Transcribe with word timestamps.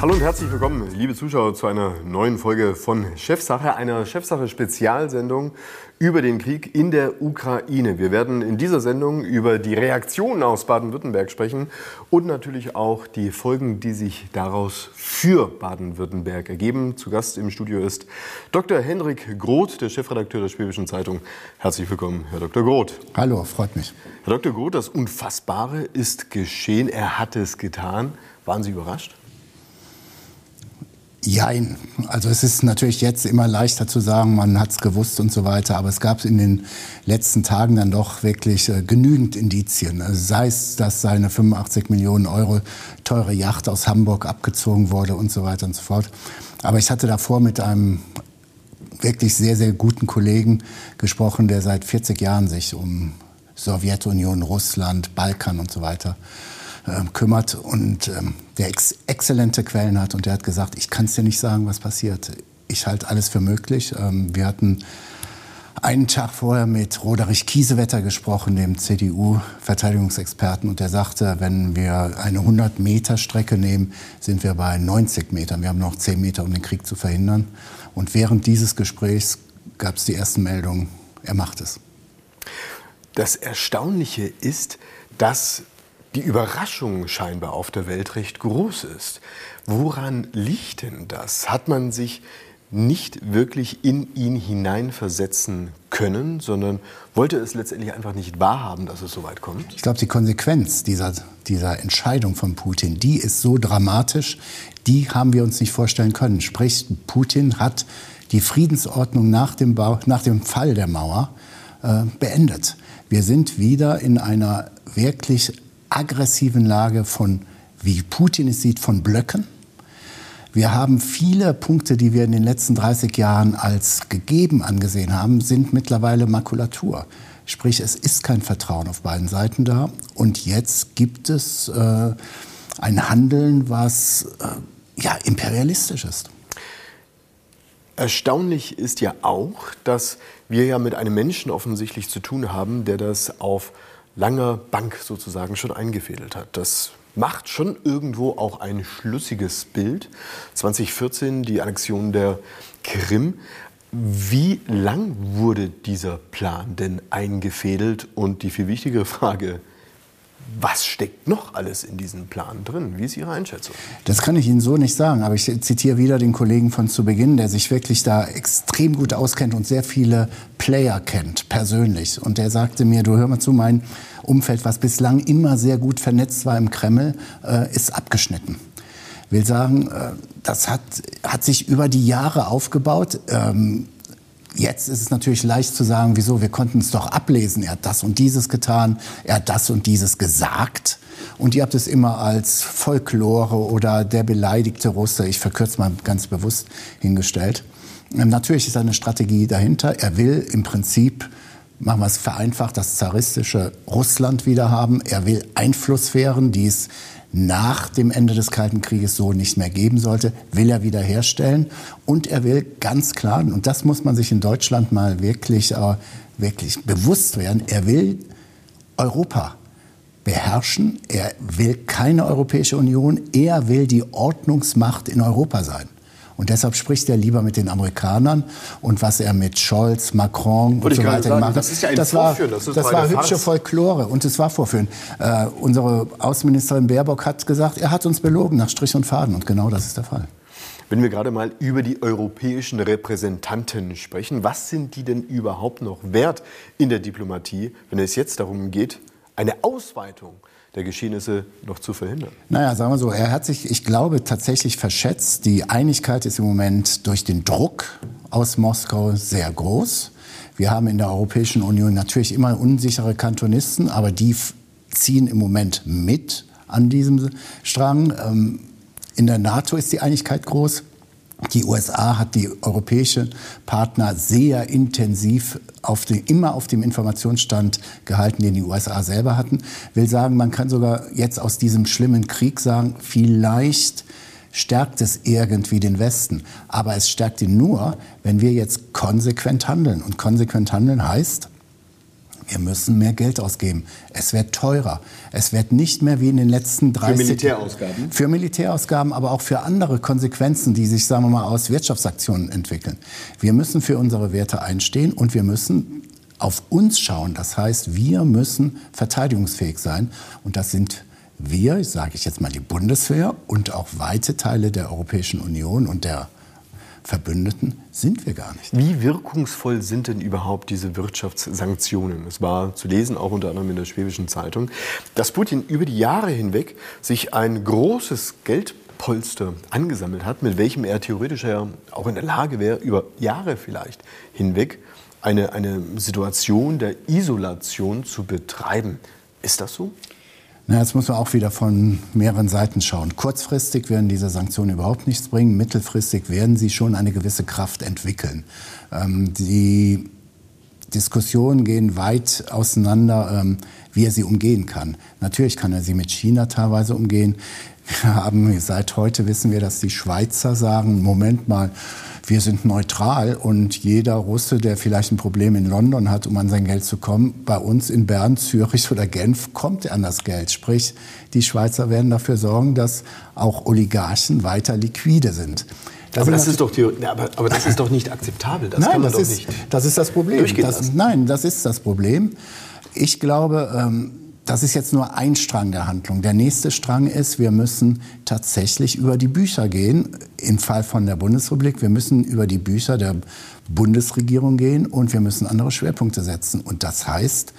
Hallo 0.00 0.14
und 0.14 0.22
herzlich 0.22 0.50
willkommen, 0.50 0.88
liebe 0.94 1.14
Zuschauer, 1.14 1.52
zu 1.52 1.66
einer 1.66 1.92
neuen 2.06 2.38
Folge 2.38 2.74
von 2.74 3.04
Chefsache, 3.18 3.76
einer 3.76 4.06
Chefsache-Spezialsendung 4.06 5.52
über 5.98 6.22
den 6.22 6.38
Krieg 6.38 6.74
in 6.74 6.90
der 6.90 7.20
Ukraine. 7.20 7.98
Wir 7.98 8.10
werden 8.10 8.40
in 8.40 8.56
dieser 8.56 8.80
Sendung 8.80 9.22
über 9.22 9.58
die 9.58 9.74
Reaktionen 9.74 10.42
aus 10.42 10.64
Baden-Württemberg 10.64 11.30
sprechen 11.30 11.66
und 12.08 12.24
natürlich 12.24 12.74
auch 12.74 13.06
die 13.06 13.30
Folgen, 13.30 13.80
die 13.80 13.92
sich 13.92 14.28
daraus 14.32 14.88
für 14.94 15.48
Baden-Württemberg 15.48 16.48
ergeben. 16.48 16.96
Zu 16.96 17.10
Gast 17.10 17.36
im 17.36 17.50
Studio 17.50 17.80
ist 17.80 18.06
Dr. 18.52 18.78
Hendrik 18.78 19.38
Groth, 19.38 19.82
der 19.82 19.90
Chefredakteur 19.90 20.40
der 20.40 20.48
Schwäbischen 20.48 20.86
Zeitung. 20.86 21.20
Herzlich 21.58 21.90
willkommen, 21.90 22.24
Herr 22.30 22.40
Dr. 22.40 22.62
Groth. 22.62 22.98
Hallo, 23.14 23.44
freut 23.44 23.76
mich. 23.76 23.92
Herr 24.24 24.32
Dr. 24.38 24.54
Groth, 24.54 24.76
das 24.76 24.88
Unfassbare 24.88 25.82
ist 25.92 26.30
geschehen. 26.30 26.88
Er 26.88 27.18
hat 27.18 27.36
es 27.36 27.58
getan. 27.58 28.14
Waren 28.46 28.62
Sie 28.62 28.70
überrascht? 28.70 29.14
Jein. 31.22 31.76
Also 32.08 32.30
es 32.30 32.42
ist 32.42 32.62
natürlich 32.62 33.02
jetzt 33.02 33.26
immer 33.26 33.46
leichter 33.46 33.86
zu 33.86 34.00
sagen, 34.00 34.36
man 34.36 34.58
hat 34.58 34.70
es 34.70 34.78
gewusst 34.78 35.20
und 35.20 35.30
so 35.30 35.44
weiter, 35.44 35.76
aber 35.76 35.90
es 35.90 36.00
gab 36.00 36.24
in 36.24 36.38
den 36.38 36.64
letzten 37.04 37.42
Tagen 37.42 37.76
dann 37.76 37.90
doch 37.90 38.22
wirklich 38.22 38.70
äh, 38.70 38.82
genügend 38.82 39.36
Indizien. 39.36 40.00
Also 40.00 40.14
sei 40.14 40.46
es, 40.46 40.76
dass 40.76 41.02
seine 41.02 41.28
85 41.28 41.90
Millionen 41.90 42.26
Euro 42.26 42.60
teure 43.04 43.34
Yacht 43.34 43.68
aus 43.68 43.86
Hamburg 43.86 44.24
abgezogen 44.24 44.90
wurde 44.90 45.14
und 45.14 45.30
so 45.30 45.42
weiter 45.42 45.66
und 45.66 45.76
so 45.76 45.82
fort. 45.82 46.10
Aber 46.62 46.78
ich 46.78 46.90
hatte 46.90 47.06
davor 47.06 47.40
mit 47.40 47.60
einem 47.60 48.00
wirklich 49.02 49.34
sehr, 49.34 49.56
sehr 49.56 49.72
guten 49.72 50.06
Kollegen 50.06 50.62
gesprochen, 50.96 51.48
der 51.48 51.60
seit 51.60 51.84
40 51.84 52.18
Jahren 52.18 52.48
sich 52.48 52.72
um 52.72 53.12
Sowjetunion, 53.54 54.40
Russland, 54.40 55.14
Balkan 55.14 55.60
und 55.60 55.70
so 55.70 55.82
weiter 55.82 56.16
kümmert 57.12 57.54
und 57.54 58.08
ähm, 58.08 58.34
der 58.58 58.68
ex 58.68 58.96
exzellente 59.06 59.64
Quellen 59.64 60.00
hat. 60.00 60.14
Und 60.14 60.26
der 60.26 60.32
hat 60.32 60.44
gesagt, 60.44 60.76
ich 60.76 60.90
kann 60.90 61.04
es 61.04 61.14
dir 61.14 61.22
nicht 61.22 61.38
sagen, 61.38 61.66
was 61.66 61.78
passiert. 61.78 62.30
Ich 62.68 62.86
halte 62.86 63.08
alles 63.08 63.28
für 63.28 63.40
möglich. 63.40 63.94
Ähm, 63.98 64.34
wir 64.34 64.46
hatten 64.46 64.84
einen 65.82 66.06
Tag 66.06 66.30
vorher 66.30 66.66
mit 66.66 67.02
Roderich 67.04 67.46
Kiesewetter 67.46 68.02
gesprochen, 68.02 68.56
dem 68.56 68.76
CDU-Verteidigungsexperten, 68.76 70.68
und 70.68 70.80
der 70.80 70.88
sagte, 70.88 71.36
wenn 71.38 71.74
wir 71.74 72.18
eine 72.18 72.40
100-Meter-Strecke 72.40 73.56
nehmen, 73.56 73.94
sind 74.20 74.42
wir 74.42 74.54
bei 74.54 74.76
90 74.76 75.32
Metern. 75.32 75.62
Wir 75.62 75.70
haben 75.70 75.78
noch 75.78 75.96
10 75.96 76.20
Meter, 76.20 76.44
um 76.44 76.52
den 76.52 76.62
Krieg 76.62 76.86
zu 76.86 76.96
verhindern. 76.96 77.48
Und 77.94 78.14
während 78.14 78.46
dieses 78.46 78.76
Gesprächs 78.76 79.38
gab 79.78 79.96
es 79.96 80.04
die 80.04 80.14
ersten 80.14 80.42
Meldungen, 80.42 80.88
er 81.22 81.34
macht 81.34 81.60
es. 81.60 81.80
Das 83.14 83.36
Erstaunliche 83.36 84.32
ist, 84.40 84.78
dass 85.18 85.62
die 86.14 86.20
Überraschung 86.20 87.06
scheinbar 87.08 87.52
auf 87.52 87.70
der 87.70 87.86
Welt 87.86 88.16
recht 88.16 88.40
groß 88.40 88.84
ist. 88.84 89.20
Woran 89.66 90.28
liegt 90.32 90.82
denn 90.82 91.06
das? 91.08 91.50
Hat 91.50 91.68
man 91.68 91.92
sich 91.92 92.22
nicht 92.72 93.32
wirklich 93.32 93.84
in 93.84 94.14
ihn 94.14 94.36
hineinversetzen 94.36 95.70
können, 95.90 96.38
sondern 96.38 96.78
wollte 97.14 97.36
es 97.36 97.54
letztendlich 97.54 97.92
einfach 97.92 98.14
nicht 98.14 98.38
wahrhaben, 98.38 98.86
dass 98.86 99.02
es 99.02 99.12
so 99.12 99.24
weit 99.24 99.40
kommt? 99.40 99.74
Ich 99.74 99.82
glaube, 99.82 99.98
die 99.98 100.06
Konsequenz 100.06 100.84
dieser, 100.84 101.12
dieser 101.48 101.80
Entscheidung 101.80 102.36
von 102.36 102.54
Putin, 102.54 102.98
die 102.98 103.16
ist 103.16 103.40
so 103.42 103.58
dramatisch, 103.58 104.38
die 104.86 105.08
haben 105.10 105.32
wir 105.32 105.42
uns 105.42 105.58
nicht 105.60 105.72
vorstellen 105.72 106.12
können. 106.12 106.40
Sprich, 106.40 106.86
Putin 107.08 107.58
hat 107.58 107.86
die 108.30 108.40
Friedensordnung 108.40 109.30
nach 109.30 109.56
dem, 109.56 109.74
Bau, 109.74 109.98
nach 110.06 110.22
dem 110.22 110.42
Fall 110.42 110.74
der 110.74 110.86
Mauer 110.86 111.30
äh, 111.82 112.04
beendet. 112.20 112.76
Wir 113.08 113.24
sind 113.24 113.58
wieder 113.58 114.00
in 114.00 114.18
einer 114.18 114.70
wirklich 114.94 115.60
aggressiven 115.90 116.64
Lage 116.64 117.04
von, 117.04 117.42
wie 117.82 118.02
Putin 118.02 118.48
es 118.48 118.62
sieht, 118.62 118.78
von 118.78 119.02
Blöcken. 119.02 119.46
Wir 120.52 120.74
haben 120.74 120.98
viele 120.98 121.54
Punkte, 121.54 121.96
die 121.96 122.12
wir 122.12 122.24
in 122.24 122.32
den 122.32 122.42
letzten 122.42 122.74
30 122.74 123.16
Jahren 123.16 123.54
als 123.54 124.08
gegeben 124.08 124.62
angesehen 124.62 125.14
haben, 125.14 125.40
sind 125.40 125.72
mittlerweile 125.72 126.26
Makulatur. 126.26 127.06
Sprich, 127.46 127.80
es 127.80 127.94
ist 127.94 128.22
kein 128.22 128.42
Vertrauen 128.42 128.88
auf 128.88 129.02
beiden 129.02 129.28
Seiten 129.28 129.64
da. 129.64 129.90
Und 130.14 130.44
jetzt 130.46 130.96
gibt 130.96 131.30
es 131.30 131.68
äh, 131.68 132.14
ein 132.80 133.08
Handeln, 133.08 133.68
was 133.68 134.26
äh, 134.40 135.02
ja, 135.02 135.16
imperialistisch 135.24 136.04
ist. 136.04 136.30
Erstaunlich 137.96 138.78
ist 138.78 139.00
ja 139.00 139.14
auch, 139.22 139.74
dass 139.84 140.18
wir 140.48 140.64
ja 140.64 140.78
mit 140.78 140.94
einem 140.94 141.14
Menschen 141.14 141.50
offensichtlich 141.50 142.08
zu 142.08 142.20
tun 142.20 142.52
haben, 142.52 142.84
der 142.84 142.96
das 142.96 143.40
auf 143.40 143.72
langer 144.16 144.56
Bank 144.56 144.96
sozusagen 144.96 145.56
schon 145.56 145.72
eingefädelt 145.72 146.36
hat. 146.36 146.48
Das 146.56 146.92
macht 147.14 147.48
schon 147.48 147.76
irgendwo 147.84 148.30
auch 148.32 148.60
ein 148.60 148.84
schlüssiges 148.84 149.64
Bild. 149.64 150.08
2014 150.54 151.42
die 151.42 151.60
Annexion 151.60 152.12
der 152.12 152.38
Krim. 152.84 153.34
Wie 153.92 154.60
lang 154.68 155.16
wurde 155.18 155.68
dieser 155.68 156.18
Plan 156.18 156.76
denn 156.76 157.02
eingefädelt? 157.10 158.08
Und 158.14 158.42
die 158.42 158.50
viel 158.50 158.68
wichtigere 158.68 159.04
Frage, 159.04 159.60
was 160.58 160.86
steckt 160.86 161.28
noch 161.28 161.54
alles 161.54 161.84
in 161.84 161.96
diesem 161.96 162.26
Plan 162.26 162.64
drin? 162.64 162.94
Wie 162.96 163.04
ist 163.04 163.16
Ihre 163.16 163.32
Einschätzung? 163.32 163.74
Das 164.04 164.22
kann 164.22 164.36
ich 164.36 164.46
Ihnen 164.46 164.60
so 164.60 164.76
nicht 164.76 164.94
sagen, 164.94 165.22
aber 165.22 165.34
ich 165.34 165.44
zitiere 165.60 165.98
wieder 165.98 166.18
den 166.18 166.32
Kollegen 166.32 166.70
von 166.70 166.88
zu 166.88 167.04
Beginn, 167.04 167.36
der 167.36 167.48
sich 167.48 167.70
wirklich 167.70 168.02
da 168.02 168.24
extrem 168.24 168.96
gut 168.96 169.12
auskennt 169.12 169.54
und 169.54 169.66
sehr 169.66 169.84
viele 169.84 170.28
Player 170.58 171.00
kennt, 171.00 171.48
persönlich. 171.48 172.20
Und 172.20 172.38
der 172.38 172.50
sagte 172.50 172.84
mir, 172.84 173.02
du 173.02 173.16
hör 173.16 173.28
mal 173.28 173.38
zu, 173.38 173.52
mein 173.52 173.82
Umfeld, 174.22 174.64
was 174.64 174.78
bislang 174.78 175.20
immer 175.20 175.56
sehr 175.58 175.78
gut 175.78 176.00
vernetzt 176.00 176.46
war 176.46 176.56
im 176.56 176.70
Kreml, 176.70 177.14
äh, 177.44 177.72
ist 177.74 177.94
abgeschnitten 177.94 178.56
will 179.30 179.46
sagen, 179.46 179.88
äh, 179.88 180.10
das 180.42 180.68
hat, 180.68 180.80
hat 181.22 181.44
sich 181.44 181.68
über 181.68 181.88
die 181.88 182.06
Jahre 182.06 182.48
aufgebaut. 182.48 183.20
Ähm, 183.28 183.88
Jetzt 184.54 184.88
ist 184.88 185.00
es 185.00 185.10
natürlich 185.10 185.42
leicht 185.42 185.74
zu 185.74 185.84
sagen, 185.84 186.16
wieso, 186.16 186.40
wir 186.40 186.48
konnten 186.48 186.80
es 186.80 186.90
doch 186.90 187.06
ablesen. 187.06 187.62
Er 187.62 187.72
hat 187.72 187.86
das 187.86 188.02
und 188.02 188.18
dieses 188.18 188.48
getan, 188.48 188.98
er 189.24 189.36
hat 189.36 189.48
das 189.48 189.70
und 189.70 189.86
dieses 189.86 190.18
gesagt. 190.18 190.98
Und 191.38 191.54
ihr 191.54 191.62
habt 191.62 191.74
es 191.74 191.86
immer 191.86 192.18
als 192.18 192.62
Folklore 192.62 193.56
oder 193.56 194.04
der 194.04 194.22
beleidigte 194.22 194.88
Russe, 194.88 195.26
ich 195.26 195.38
verkürze 195.38 195.78
mal 195.78 195.92
ganz 196.04 196.26
bewusst, 196.26 196.66
hingestellt. 196.98 197.64
Ähm, 198.16 198.28
natürlich 198.28 198.66
ist 198.66 198.76
eine 198.76 198.94
Strategie 198.94 199.46
dahinter. 199.46 200.00
Er 200.00 200.16
will 200.16 200.46
im 200.52 200.62
Prinzip, 200.62 201.28
machen 201.78 202.00
wir 202.00 202.06
es 202.06 202.16
vereinfacht, 202.16 202.76
das 202.76 202.96
zaristische 202.96 203.72
Russland 203.86 204.46
wieder 204.46 204.70
haben. 204.70 205.00
Er 205.02 205.26
will 205.26 205.46
Einflusssphären, 205.54 206.52
die 206.52 206.66
es 206.66 206.88
nach 207.32 207.88
dem 207.88 208.10
Ende 208.10 208.34
des 208.34 208.50
Kalten 208.50 208.80
Krieges 208.80 209.16
so 209.16 209.32
nicht 209.32 209.56
mehr 209.56 209.70
geben 209.70 209.98
sollte, 209.98 210.32
will 210.52 210.70
er 210.70 210.82
wiederherstellen. 210.82 211.66
Und 212.06 212.26
er 212.26 212.42
will 212.44 212.66
ganz 212.80 213.14
klar, 213.14 213.40
und 213.40 213.66
das 213.66 213.84
muss 213.84 214.04
man 214.04 214.16
sich 214.16 214.32
in 214.32 214.40
Deutschland 214.40 214.92
mal 214.92 215.20
wirklich, 215.20 215.72
äh, 215.72 215.94
wirklich 216.38 216.84
bewusst 216.84 217.38
werden, 217.38 217.62
er 217.68 217.86
will 217.86 218.18
Europa 218.96 219.54
beherrschen. 220.24 220.98
Er 221.08 221.32
will 221.40 221.74
keine 221.86 222.26
Europäische 222.26 222.76
Union. 222.76 223.20
Er 223.32 223.68
will 223.68 223.86
die 223.86 224.04
Ordnungsmacht 224.12 225.08
in 225.08 225.20
Europa 225.20 225.64
sein. 225.64 225.88
Und 226.40 226.48
deshalb 226.48 226.74
spricht 226.74 227.06
er 227.10 227.18
lieber 227.18 227.42
mit 227.42 227.58
den 227.58 227.68
Amerikanern. 227.68 228.44
Und 228.80 229.02
was 229.02 229.20
er 229.20 229.34
mit 229.34 229.58
Scholz, 229.58 230.14
Macron 230.14 230.82
Wollte 230.82 230.96
und 230.96 231.04
so 231.04 231.12
weiter 231.12 231.34
gemacht 231.34 231.50
hat, 231.50 231.56
das 231.56 231.70
ist 231.70 231.82
ja 231.82 231.90
ein 231.90 231.96
das 231.96 232.14
war, 232.14 232.34
das, 232.34 232.64
das 232.64 232.92
war 232.94 233.10
hübsche 233.10 233.36
Folklore 233.36 234.06
und 234.06 234.24
es 234.24 234.38
war 234.38 234.48
Vorführen. 234.48 234.88
Äh, 235.18 235.44
unsere 235.60 236.06
Außenministerin 236.18 236.86
Baerbock 236.86 237.26
hat 237.26 237.46
gesagt, 237.46 237.76
er 237.76 237.90
hat 237.90 238.06
uns 238.06 238.20
belogen 238.20 238.56
nach 238.56 238.70
Strich 238.70 238.96
und 238.96 239.04
Faden. 239.04 239.34
Und 239.34 239.44
genau 239.44 239.68
das 239.68 239.84
ist 239.84 239.98
der 239.98 240.04
Fall. 240.04 240.28
Wenn 240.88 241.02
wir 241.02 241.10
gerade 241.10 241.30
mal 241.30 241.52
über 241.58 241.82
die 241.82 242.00
europäischen 242.00 242.80
Repräsentanten 242.80 243.94
sprechen, 243.94 244.42
was 244.42 244.70
sind 244.70 244.96
die 244.96 245.02
denn 245.02 245.22
überhaupt 245.22 245.82
noch 245.82 245.98
wert 246.02 246.42
in 246.78 246.88
der 246.88 247.00
Diplomatie, 247.00 247.74
wenn 247.90 247.98
es 247.98 248.16
jetzt 248.16 248.40
darum 248.40 248.70
geht, 248.70 248.98
eine 249.36 249.62
Ausweitung 249.62 250.36
der 250.74 250.84
Geschehnisse 250.84 251.44
noch 251.66 251.78
zu 251.78 251.92
verhindern? 251.92 252.30
Naja, 252.48 252.74
sagen 252.74 252.92
wir 252.92 252.98
so, 252.98 253.10
er 253.10 253.30
hat 253.30 253.44
sich, 253.44 253.70
ich 253.70 253.84
glaube, 253.84 254.24
tatsächlich 254.24 254.76
verschätzt. 254.76 255.44
Die 255.44 255.68
Einigkeit 255.68 256.26
ist 256.26 256.38
im 256.38 256.44
Moment 256.44 257.06
durch 257.06 257.24
den 257.24 257.44
Druck 257.44 257.84
aus 258.30 258.56
Moskau 258.56 259.14
sehr 259.16 259.50
groß. 259.50 260.12
Wir 260.56 260.70
haben 260.70 260.86
in 260.86 260.98
der 260.98 261.08
Europäischen 261.08 261.62
Union 261.62 261.94
natürlich 261.94 262.32
immer 262.32 262.58
unsichere 262.58 263.14
Kantonisten, 263.14 263.88
aber 263.88 264.12
die 264.12 264.36
ziehen 264.90 265.26
im 265.26 265.38
Moment 265.38 265.82
mit 265.86 266.44
an 266.68 266.88
diesem 266.88 267.30
Strang. 267.62 268.12
Ähm, 268.24 268.60
in 269.16 269.26
der 269.26 269.38
NATO 269.38 269.76
ist 269.76 269.92
die 269.92 270.00
Einigkeit 270.00 270.46
groß. 270.46 270.84
Die 271.52 271.64
USA 271.64 272.18
hat 272.18 272.34
die 272.34 272.50
europäischen 272.62 273.34
Partner 273.66 274.14
sehr 274.14 274.68
intensiv 274.68 275.58
auf 275.82 276.04
den, 276.04 276.24
immer 276.24 276.54
auf 276.54 276.66
dem 276.66 276.82
Informationsstand 276.82 277.80
gehalten, 278.04 278.42
den 278.42 278.54
die 278.54 278.62
USA 278.62 279.02
selber 279.02 279.36
hatten. 279.36 279.58
Will 279.94 280.08
sagen, 280.08 280.36
man 280.36 280.50
kann 280.50 280.68
sogar 280.68 281.10
jetzt 281.14 281.40
aus 281.40 281.58
diesem 281.58 281.86
schlimmen 281.86 282.26
Krieg 282.26 282.60
sagen, 282.60 282.94
vielleicht 282.98 284.04
stärkt 284.52 285.00
es 285.00 285.20
irgendwie 285.24 285.80
den 285.80 285.98
Westen. 285.98 286.42
Aber 286.68 286.96
es 286.96 287.08
stärkt 287.08 287.40
ihn 287.42 287.56
nur, 287.56 287.96
wenn 288.22 288.40
wir 288.40 288.52
jetzt 288.52 288.92
konsequent 288.92 289.68
handeln. 289.68 290.02
Und 290.02 290.18
konsequent 290.18 290.72
handeln 290.72 291.06
heißt, 291.06 291.48
wir 292.50 292.58
müssen 292.58 292.98
mehr 292.98 293.12
Geld 293.12 293.38
ausgeben. 293.38 293.84
Es 294.12 294.32
wird 294.32 294.52
teurer. 294.52 295.00
Es 295.30 295.52
wird 295.52 295.70
nicht 295.70 296.02
mehr 296.02 296.20
wie 296.20 296.28
in 296.28 296.36
den 296.36 296.48
letzten 296.48 296.92
30 296.92 297.16
Für 297.16 297.22
Militärausgaben? 297.22 298.10
Für 298.10 298.28
Militärausgaben, 298.28 299.12
aber 299.12 299.30
auch 299.30 299.40
für 299.40 299.60
andere 299.60 300.00
Konsequenzen, 300.00 300.74
die 300.74 300.86
sich, 300.86 301.06
sagen 301.06 301.24
wir 301.24 301.30
mal, 301.30 301.44
aus 301.44 301.70
Wirtschaftsaktionen 301.70 302.50
entwickeln. 302.50 302.98
Wir 303.38 303.52
müssen 303.52 303.80
für 303.80 303.98
unsere 303.98 304.32
Werte 304.32 304.62
einstehen 304.62 305.12
und 305.12 305.32
wir 305.34 305.44
müssen 305.44 306.02
auf 306.40 306.62
uns 306.70 306.98
schauen. 306.98 307.34
Das 307.34 307.56
heißt, 307.56 307.94
wir 307.94 308.24
müssen 308.24 308.78
verteidigungsfähig 308.92 309.78
sein. 309.78 310.10
Und 310.42 310.56
das 310.56 310.72
sind 310.72 311.04
wir, 311.38 311.84
sage 311.84 312.12
ich 312.14 312.24
jetzt 312.24 312.40
mal 312.40 312.50
die 312.50 312.60
Bundeswehr 312.60 313.34
und 313.46 313.72
auch 313.72 313.86
weite 313.96 314.36
Teile 314.36 314.72
der 314.72 314.90
Europäischen 314.90 315.40
Union 315.40 315.86
und 315.86 316.04
der 316.04 316.28
Verbündeten 317.02 317.80
sind 317.90 318.26
wir 318.26 318.34
gar 318.34 318.54
nicht. 318.54 318.76
Wie 318.76 319.02
wirkungsvoll 319.02 319.82
sind 319.82 320.08
denn 320.08 320.20
überhaupt 320.20 320.70
diese 320.70 320.96
Wirtschaftssanktionen? 320.96 322.26
Es 322.26 322.40
war 322.40 322.74
zu 322.74 322.88
lesen, 322.88 323.16
auch 323.16 323.32
unter 323.32 323.48
anderem 323.48 323.70
in 323.70 323.76
der 323.76 323.84
Schwäbischen 323.84 324.28
Zeitung, 324.28 324.70
dass 325.14 325.32
Putin 325.32 325.64
über 325.66 325.84
die 325.84 325.98
Jahre 325.98 326.30
hinweg 326.30 326.76
sich 327.00 327.34
ein 327.34 327.64
großes 327.64 328.34
Geldpolster 328.44 329.54
angesammelt 329.70 330.24
hat, 330.24 330.42
mit 330.42 330.58
welchem 330.58 330.84
er 330.84 331.00
theoretisch 331.00 331.44
ja 331.44 331.66
auch 331.90 332.06
in 332.06 332.14
der 332.14 332.24
Lage 332.24 332.58
wäre, 332.58 332.76
über 332.76 333.04
Jahre 333.18 333.56
vielleicht 333.56 334.02
hinweg 334.32 334.78
eine, 335.22 335.52
eine 335.52 335.82
Situation 335.96 336.78
der 336.78 336.94
Isolation 337.08 338.04
zu 338.04 338.24
betreiben. 338.24 339.00
Ist 339.42 339.60
das 339.60 339.74
so? 339.74 339.92
Na, 340.70 340.78
jetzt 340.78 340.94
muss 340.94 341.08
man 341.08 341.16
auch 341.16 341.32
wieder 341.32 341.50
von 341.50 341.98
mehreren 342.14 342.46
Seiten 342.46 342.80
schauen. 342.80 343.16
Kurzfristig 343.16 343.90
werden 343.90 344.08
diese 344.08 344.30
Sanktionen 344.30 344.70
überhaupt 344.74 345.08
nichts 345.08 345.26
bringen. 345.26 345.56
Mittelfristig 345.56 346.30
werden 346.30 346.56
sie 346.56 346.70
schon 346.70 346.94
eine 346.94 347.10
gewisse 347.10 347.42
Kraft 347.42 347.82
entwickeln. 347.82 348.44
Ähm, 348.92 349.34
die 349.34 350.08
Diskussionen 350.90 351.64
gehen 351.64 351.96
weit 351.96 352.44
auseinander, 352.50 353.40
ähm, 353.40 353.58
wie 353.92 354.04
er 354.04 354.10
sie 354.10 354.24
umgehen 354.24 354.66
kann. 354.66 354.96
Natürlich 355.20 355.56
kann 355.56 355.72
er 355.72 355.82
sie 355.82 355.94
mit 355.94 356.10
China 356.10 356.46
teilweise 356.46 356.94
umgehen. 356.94 357.36
Wir 358.02 358.14
haben 358.14 358.60
seit 358.60 358.96
heute 358.96 359.26
wissen 359.26 359.50
wir, 359.50 359.60
dass 359.60 359.80
die 359.80 359.90
Schweizer 359.90 360.54
sagen, 360.54 361.02
Moment 361.02 361.48
mal, 361.48 361.70
wir 362.26 362.40
sind 362.40 362.64
neutral 362.64 363.34
und 363.34 363.76
jeder 363.78 364.14
Russe, 364.14 364.58
der 364.58 364.76
vielleicht 364.76 365.10
ein 365.10 365.16
Problem 365.16 365.56
in 365.56 365.66
London 365.66 366.10
hat, 366.10 366.28
um 366.28 366.36
an 366.36 366.48
sein 366.48 366.64
Geld 366.64 366.84
zu 366.84 366.98
kommen, 366.98 367.34
bei 367.44 367.58
uns 367.58 367.90
in 367.90 368.06
Bern, 368.06 368.36
Zürich 368.36 368.88
oder 368.92 369.08
Genf 369.08 369.52
kommt 369.52 369.86
er 369.86 369.94
an 369.94 370.02
das 370.02 370.22
Geld. 370.22 370.52
Sprich, 370.52 370.94
die 371.34 371.42
Schweizer 371.42 371.90
werden 371.90 372.10
dafür 372.10 372.36
sorgen, 372.36 372.76
dass 372.76 373.02
auch 373.34 373.66
Oligarchen 373.66 374.44
weiter 374.44 374.76
liquide 374.76 375.32
sind. 375.32 375.66
Das 376.12 376.22
aber, 376.22 376.32
das 376.32 376.48
ist 376.48 376.60
doch 376.60 376.70
die, 376.70 376.84
aber, 376.84 377.30
aber, 377.36 377.48
das 377.48 377.66
ist 377.66 377.78
doch 377.78 377.90
nicht 377.90 378.10
akzeptabel. 378.10 378.68
Das 378.68 378.80
nein, 378.80 378.90
kann 378.90 379.00
man 379.02 379.12
das 379.12 379.12
doch 379.12 379.20
ist, 379.20 379.30
nicht. 379.30 379.48
Das 379.70 379.84
ist 379.84 379.96
das 379.96 380.10
Problem. 380.10 380.44
Das, 380.56 380.92
nein, 380.92 381.26
das 381.26 381.44
ist 381.44 381.64
das 381.64 381.80
Problem. 381.80 382.32
Ich 382.94 383.20
glaube, 383.20 383.72
ähm, 383.76 384.10
das 384.44 384.64
ist 384.64 384.74
jetzt 384.74 384.92
nur 384.92 385.14
ein 385.14 385.36
Strang 385.36 385.70
der 385.70 385.86
Handlung. 385.86 386.22
Der 386.22 386.32
nächste 386.32 386.72
Strang 386.72 387.06
ist, 387.06 387.38
wir 387.38 387.52
müssen 387.52 388.00
tatsächlich 388.24 388.96
über 388.96 389.16
die 389.16 389.28
Bücher 389.28 389.68
gehen, 389.68 390.16
im 390.38 390.58
Fall 390.58 390.82
von 390.82 391.06
der 391.06 391.14
Bundesrepublik. 391.14 391.82
Wir 391.82 391.88
müssen 391.88 392.24
über 392.24 392.48
die 392.48 392.58
Bücher 392.58 392.98
der 392.98 393.14
Bundesregierung 393.68 394.56
gehen 394.56 394.86
und 394.86 395.12
wir 395.12 395.20
müssen 395.20 395.46
andere 395.46 395.70
Schwerpunkte 395.70 396.22
setzen. 396.22 396.62
Und 396.62 396.82
das 396.82 397.06
heißt 397.06 397.52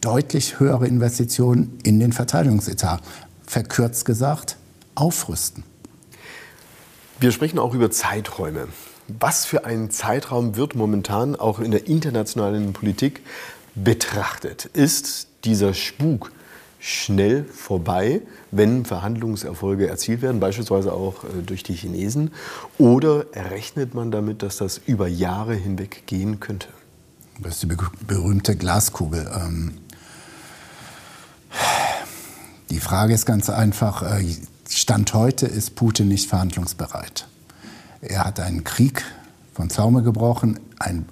deutlich 0.00 0.58
höhere 0.58 0.88
Investitionen 0.88 1.78
in 1.84 2.00
den 2.00 2.12
Verteidigungsetat. 2.12 3.02
Verkürzt 3.46 4.04
gesagt, 4.04 4.56
aufrüsten. 4.96 5.62
Wir 7.22 7.30
sprechen 7.30 7.60
auch 7.60 7.72
über 7.72 7.88
Zeiträume. 7.92 8.66
Was 9.06 9.44
für 9.44 9.64
ein 9.64 9.92
Zeitraum 9.92 10.56
wird 10.56 10.74
momentan 10.74 11.36
auch 11.36 11.60
in 11.60 11.70
der 11.70 11.86
internationalen 11.86 12.72
Politik 12.72 13.20
betrachtet? 13.76 14.64
Ist 14.64 15.28
dieser 15.44 15.72
Spuk 15.72 16.32
schnell 16.80 17.44
vorbei, 17.44 18.22
wenn 18.50 18.84
Verhandlungserfolge 18.84 19.86
erzielt 19.86 20.20
werden, 20.20 20.40
beispielsweise 20.40 20.92
auch 20.92 21.22
äh, 21.22 21.42
durch 21.46 21.62
die 21.62 21.74
Chinesen? 21.74 22.32
Oder 22.76 23.26
rechnet 23.34 23.94
man 23.94 24.10
damit, 24.10 24.42
dass 24.42 24.56
das 24.56 24.80
über 24.84 25.06
Jahre 25.06 25.54
hinweg 25.54 26.02
gehen 26.06 26.40
könnte? 26.40 26.66
Das 27.40 27.54
ist 27.54 27.62
die 27.62 27.76
berühmte 28.04 28.56
Glaskugel. 28.56 29.30
Ähm, 29.32 29.78
die 32.70 32.80
Frage 32.80 33.14
ist 33.14 33.26
ganz 33.26 33.48
einfach, 33.48 34.02
äh, 34.02 34.24
Stand 34.74 35.12
heute 35.12 35.46
ist 35.46 35.74
Putin 35.74 36.08
nicht 36.08 36.30
verhandlungsbereit. 36.30 37.26
Er 38.00 38.24
hat 38.24 38.40
einen 38.40 38.64
Krieg 38.64 39.04
von 39.52 39.68
Zaume 39.68 40.02
gebrochen, 40.02 40.58
einen 40.78 41.06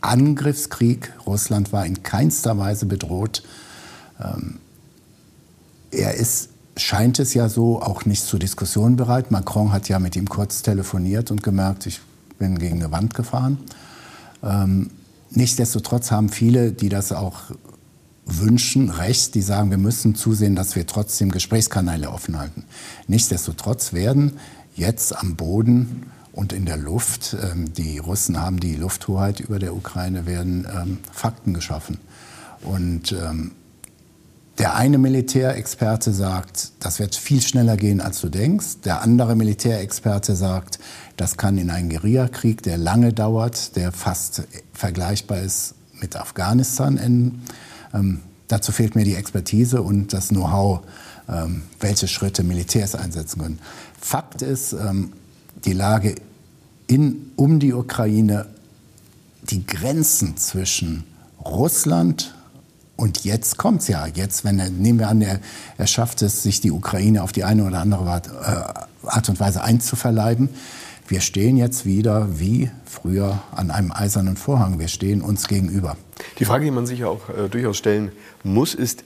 Angriffskrieg. 0.00 1.12
Russland 1.24 1.72
war 1.72 1.86
in 1.86 2.02
keinster 2.02 2.58
Weise 2.58 2.86
bedroht. 2.86 3.44
Ähm, 4.20 4.58
er 5.92 6.14
ist, 6.14 6.48
scheint 6.76 7.20
es 7.20 7.34
ja 7.34 7.48
so, 7.48 7.80
auch 7.80 8.04
nicht 8.04 8.24
zur 8.24 8.40
Diskussion 8.40 8.96
bereit. 8.96 9.30
Macron 9.30 9.72
hat 9.72 9.88
ja 9.88 10.00
mit 10.00 10.16
ihm 10.16 10.28
kurz 10.28 10.62
telefoniert 10.62 11.30
und 11.30 11.44
gemerkt, 11.44 11.86
ich 11.86 12.00
bin 12.40 12.58
gegen 12.58 12.82
eine 12.82 12.90
Wand 12.90 13.14
gefahren. 13.14 13.58
Ähm, 14.42 14.90
nichtsdestotrotz 15.30 16.10
haben 16.10 16.30
viele, 16.30 16.72
die 16.72 16.88
das 16.88 17.12
auch 17.12 17.42
wünschen, 18.26 18.90
recht, 18.90 19.34
die 19.34 19.42
sagen, 19.42 19.70
wir 19.70 19.78
müssen 19.78 20.14
zusehen, 20.14 20.56
dass 20.56 20.76
wir 20.76 20.86
trotzdem 20.86 21.30
Gesprächskanäle 21.30 22.10
offen 22.10 22.38
halten. 22.38 22.64
Nichtsdestotrotz 23.06 23.92
werden 23.92 24.38
jetzt 24.74 25.16
am 25.16 25.36
Boden 25.36 26.06
und 26.32 26.52
in 26.52 26.64
der 26.64 26.76
Luft, 26.76 27.36
ähm, 27.42 27.72
die 27.74 27.98
Russen 27.98 28.40
haben 28.40 28.58
die 28.58 28.74
Lufthoheit 28.76 29.40
über 29.40 29.58
der 29.58 29.74
Ukraine, 29.74 30.26
werden 30.26 30.66
ähm, 30.74 30.98
Fakten 31.12 31.54
geschaffen. 31.54 31.98
Und 32.62 33.12
ähm, 33.12 33.52
der 34.58 34.76
eine 34.76 34.98
Militärexperte 34.98 36.12
sagt, 36.12 36.72
das 36.80 37.00
wird 37.00 37.16
viel 37.16 37.42
schneller 37.42 37.76
gehen, 37.76 38.00
als 38.00 38.20
du 38.20 38.28
denkst. 38.28 38.80
Der 38.84 39.02
andere 39.02 39.34
Militärexperte 39.34 40.36
sagt, 40.36 40.78
das 41.16 41.36
kann 41.36 41.58
in 41.58 41.70
einen 41.70 41.90
Guerillakrieg, 41.90 42.62
der 42.62 42.78
lange 42.78 43.12
dauert, 43.12 43.76
der 43.76 43.92
fast 43.92 44.44
vergleichbar 44.72 45.40
ist 45.40 45.74
mit 46.00 46.16
Afghanistan 46.16 46.98
enden. 46.98 47.42
Ähm, 47.94 48.20
dazu 48.48 48.72
fehlt 48.72 48.94
mir 48.94 49.04
die 49.04 49.14
Expertise 49.14 49.82
und 49.82 50.12
das 50.12 50.28
Know-how, 50.28 50.80
ähm, 51.28 51.62
welche 51.80 52.08
Schritte 52.08 52.42
Militärs 52.42 52.94
einsetzen 52.94 53.40
können. 53.40 53.58
Fakt 54.00 54.42
ist, 54.42 54.72
ähm, 54.72 55.12
die 55.64 55.72
Lage 55.72 56.16
in, 56.86 57.30
um 57.36 57.60
die 57.60 57.72
Ukraine, 57.72 58.46
die 59.42 59.64
Grenzen 59.64 60.36
zwischen 60.36 61.04
Russland 61.44 62.34
und 62.96 63.24
jetzt 63.24 63.56
kommt 63.56 63.82
es 63.82 63.88
ja. 63.88 64.06
Jetzt, 64.06 64.44
wenn 64.44 64.58
er, 64.58 64.70
nehmen 64.70 64.98
wir 64.98 65.08
an, 65.08 65.20
er, 65.20 65.40
er 65.78 65.86
schafft 65.86 66.22
es, 66.22 66.42
sich 66.42 66.60
die 66.60 66.70
Ukraine 66.70 67.22
auf 67.22 67.32
die 67.32 67.44
eine 67.44 67.64
oder 67.64 67.80
andere 67.80 68.08
Art, 68.08 68.28
äh, 68.28 69.08
Art 69.08 69.28
und 69.28 69.40
Weise 69.40 69.62
einzuverleiben. 69.62 70.48
Wir 71.06 71.20
stehen 71.20 71.58
jetzt 71.58 71.84
wieder 71.84 72.38
wie 72.38 72.70
früher 72.86 73.42
an 73.54 73.70
einem 73.70 73.92
eisernen 73.92 74.36
Vorhang. 74.36 74.78
Wir 74.78 74.88
stehen 74.88 75.20
uns 75.20 75.48
gegenüber. 75.48 75.96
Die 76.38 76.46
Frage, 76.46 76.64
die 76.64 76.70
man 76.70 76.86
sich 76.86 77.00
ja 77.00 77.08
auch 77.08 77.28
äh, 77.28 77.48
durchaus 77.50 77.76
stellen 77.76 78.10
muss, 78.42 78.74
ist, 78.74 79.04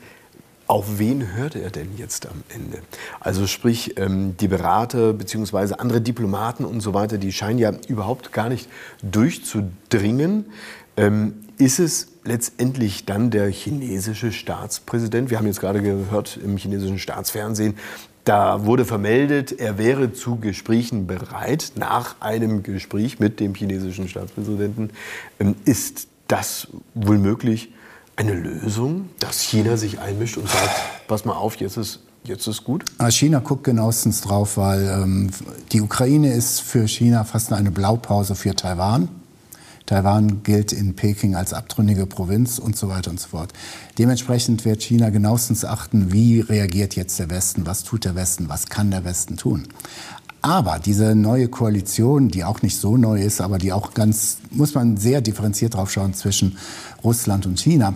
auf 0.69 0.99
wen 0.99 1.35
hört 1.35 1.57
er 1.57 1.71
denn 1.71 1.97
jetzt 1.97 2.27
am 2.27 2.43
Ende? 2.55 2.79
Also 3.21 3.47
sprich, 3.47 3.99
ähm, 3.99 4.37
die 4.39 4.49
Berater 4.49 5.13
bzw. 5.15 5.75
andere 5.79 6.01
Diplomaten 6.01 6.65
und 6.65 6.81
so 6.81 6.95
weiter, 6.95 7.19
die 7.19 7.33
scheinen 7.33 7.59
ja 7.59 7.73
überhaupt 7.89 8.33
gar 8.33 8.49
nicht 8.49 8.69
durchzudringen. 9.03 10.45
Ähm, 10.97 11.35
ist 11.57 11.81
es 11.81 12.09
letztendlich 12.23 13.07
dann 13.07 13.31
der 13.31 13.51
chinesische 13.51 14.31
Staatspräsident? 14.31 15.31
Wir 15.31 15.39
haben 15.39 15.47
jetzt 15.47 15.61
gerade 15.61 15.83
gehört 15.83 16.39
im 16.45 16.57
chinesischen 16.57 16.99
Staatsfernsehen, 16.99 17.75
da 18.29 18.67
wurde 18.67 18.85
vermeldet, 18.85 19.53
er 19.53 19.79
wäre 19.79 20.13
zu 20.13 20.37
Gesprächen 20.37 21.07
bereit. 21.07 21.73
Nach 21.77 22.17
einem 22.21 22.63
Gespräch 22.63 23.19
mit 23.19 23.41
dem 23.41 23.55
chinesischen 23.55 24.07
Staatspräsidenten 24.07 24.91
ähm, 25.41 25.55
ist 25.65 26.09
das 26.27 26.69
wohl 26.95 27.19
möglich 27.19 27.73
eine 28.17 28.35
Lösung, 28.35 29.09
dass 29.19 29.41
China 29.41 29.79
sich 29.79 30.01
einmischt 30.01 30.37
und 30.37 30.49
sagt, 30.49 30.71
pass 31.07 31.25
mal 31.25 31.35
auf, 31.35 31.57
jetzt 31.57 31.79
ist, 31.79 32.01
jetzt 32.25 32.47
ist 32.47 32.65
gut? 32.65 32.85
China 33.09 33.39
guckt 33.39 33.65
genauestens 33.65 34.21
drauf, 34.21 34.59
weil 34.59 34.87
ähm, 34.89 35.31
die 35.73 35.81
Ukraine 35.81 36.35
ist 36.35 36.61
für 36.61 36.87
China 36.87 37.25
fast 37.25 37.53
eine 37.53 37.71
Blaupause 37.71 38.35
für 38.35 38.55
Taiwan. 38.55 39.09
Taiwan 39.89 40.43
gilt 40.43 40.73
in 40.73 40.97
Peking 40.97 41.35
als 41.35 41.55
abtrünnige 41.55 42.05
Provinz 42.05 42.59
und 42.59 42.77
so 42.77 42.91
weiter 42.91 43.11
und 43.11 43.19
so 43.19 43.29
fort. 43.29 43.55
Dementsprechend 43.97 44.67
wird 44.67 44.83
China 44.83 45.09
genauestens 45.09 45.65
achten, 45.65 46.13
wie 46.13 46.41
reagiert 46.41 46.95
jetzt 46.95 47.19
der 47.19 47.31
Westen, 47.31 47.65
was 47.65 47.85
tut 47.85 48.05
der 48.05 48.15
Westen, 48.15 48.51
was 48.51 48.67
kann 48.67 48.91
der 48.91 49.05
Westen 49.05 49.39
tun. 49.39 49.67
Aber 50.43 50.79
diese 50.79 51.15
neue 51.15 51.49
Koalition, 51.49 52.29
die 52.29 52.45
auch 52.45 52.61
nicht 52.61 52.77
so 52.77 52.99
neu 52.99 53.23
ist, 53.23 53.41
aber 53.41 53.57
die 53.57 53.73
auch 53.73 53.95
ganz, 53.95 54.37
muss 54.51 54.75
man 54.75 54.99
sehr 54.99 55.23
differenziert 55.23 55.73
drauf 55.73 55.91
schauen 55.91 56.13
zwischen 56.13 56.59
Russland 57.03 57.47
und 57.47 57.59
China, 57.59 57.95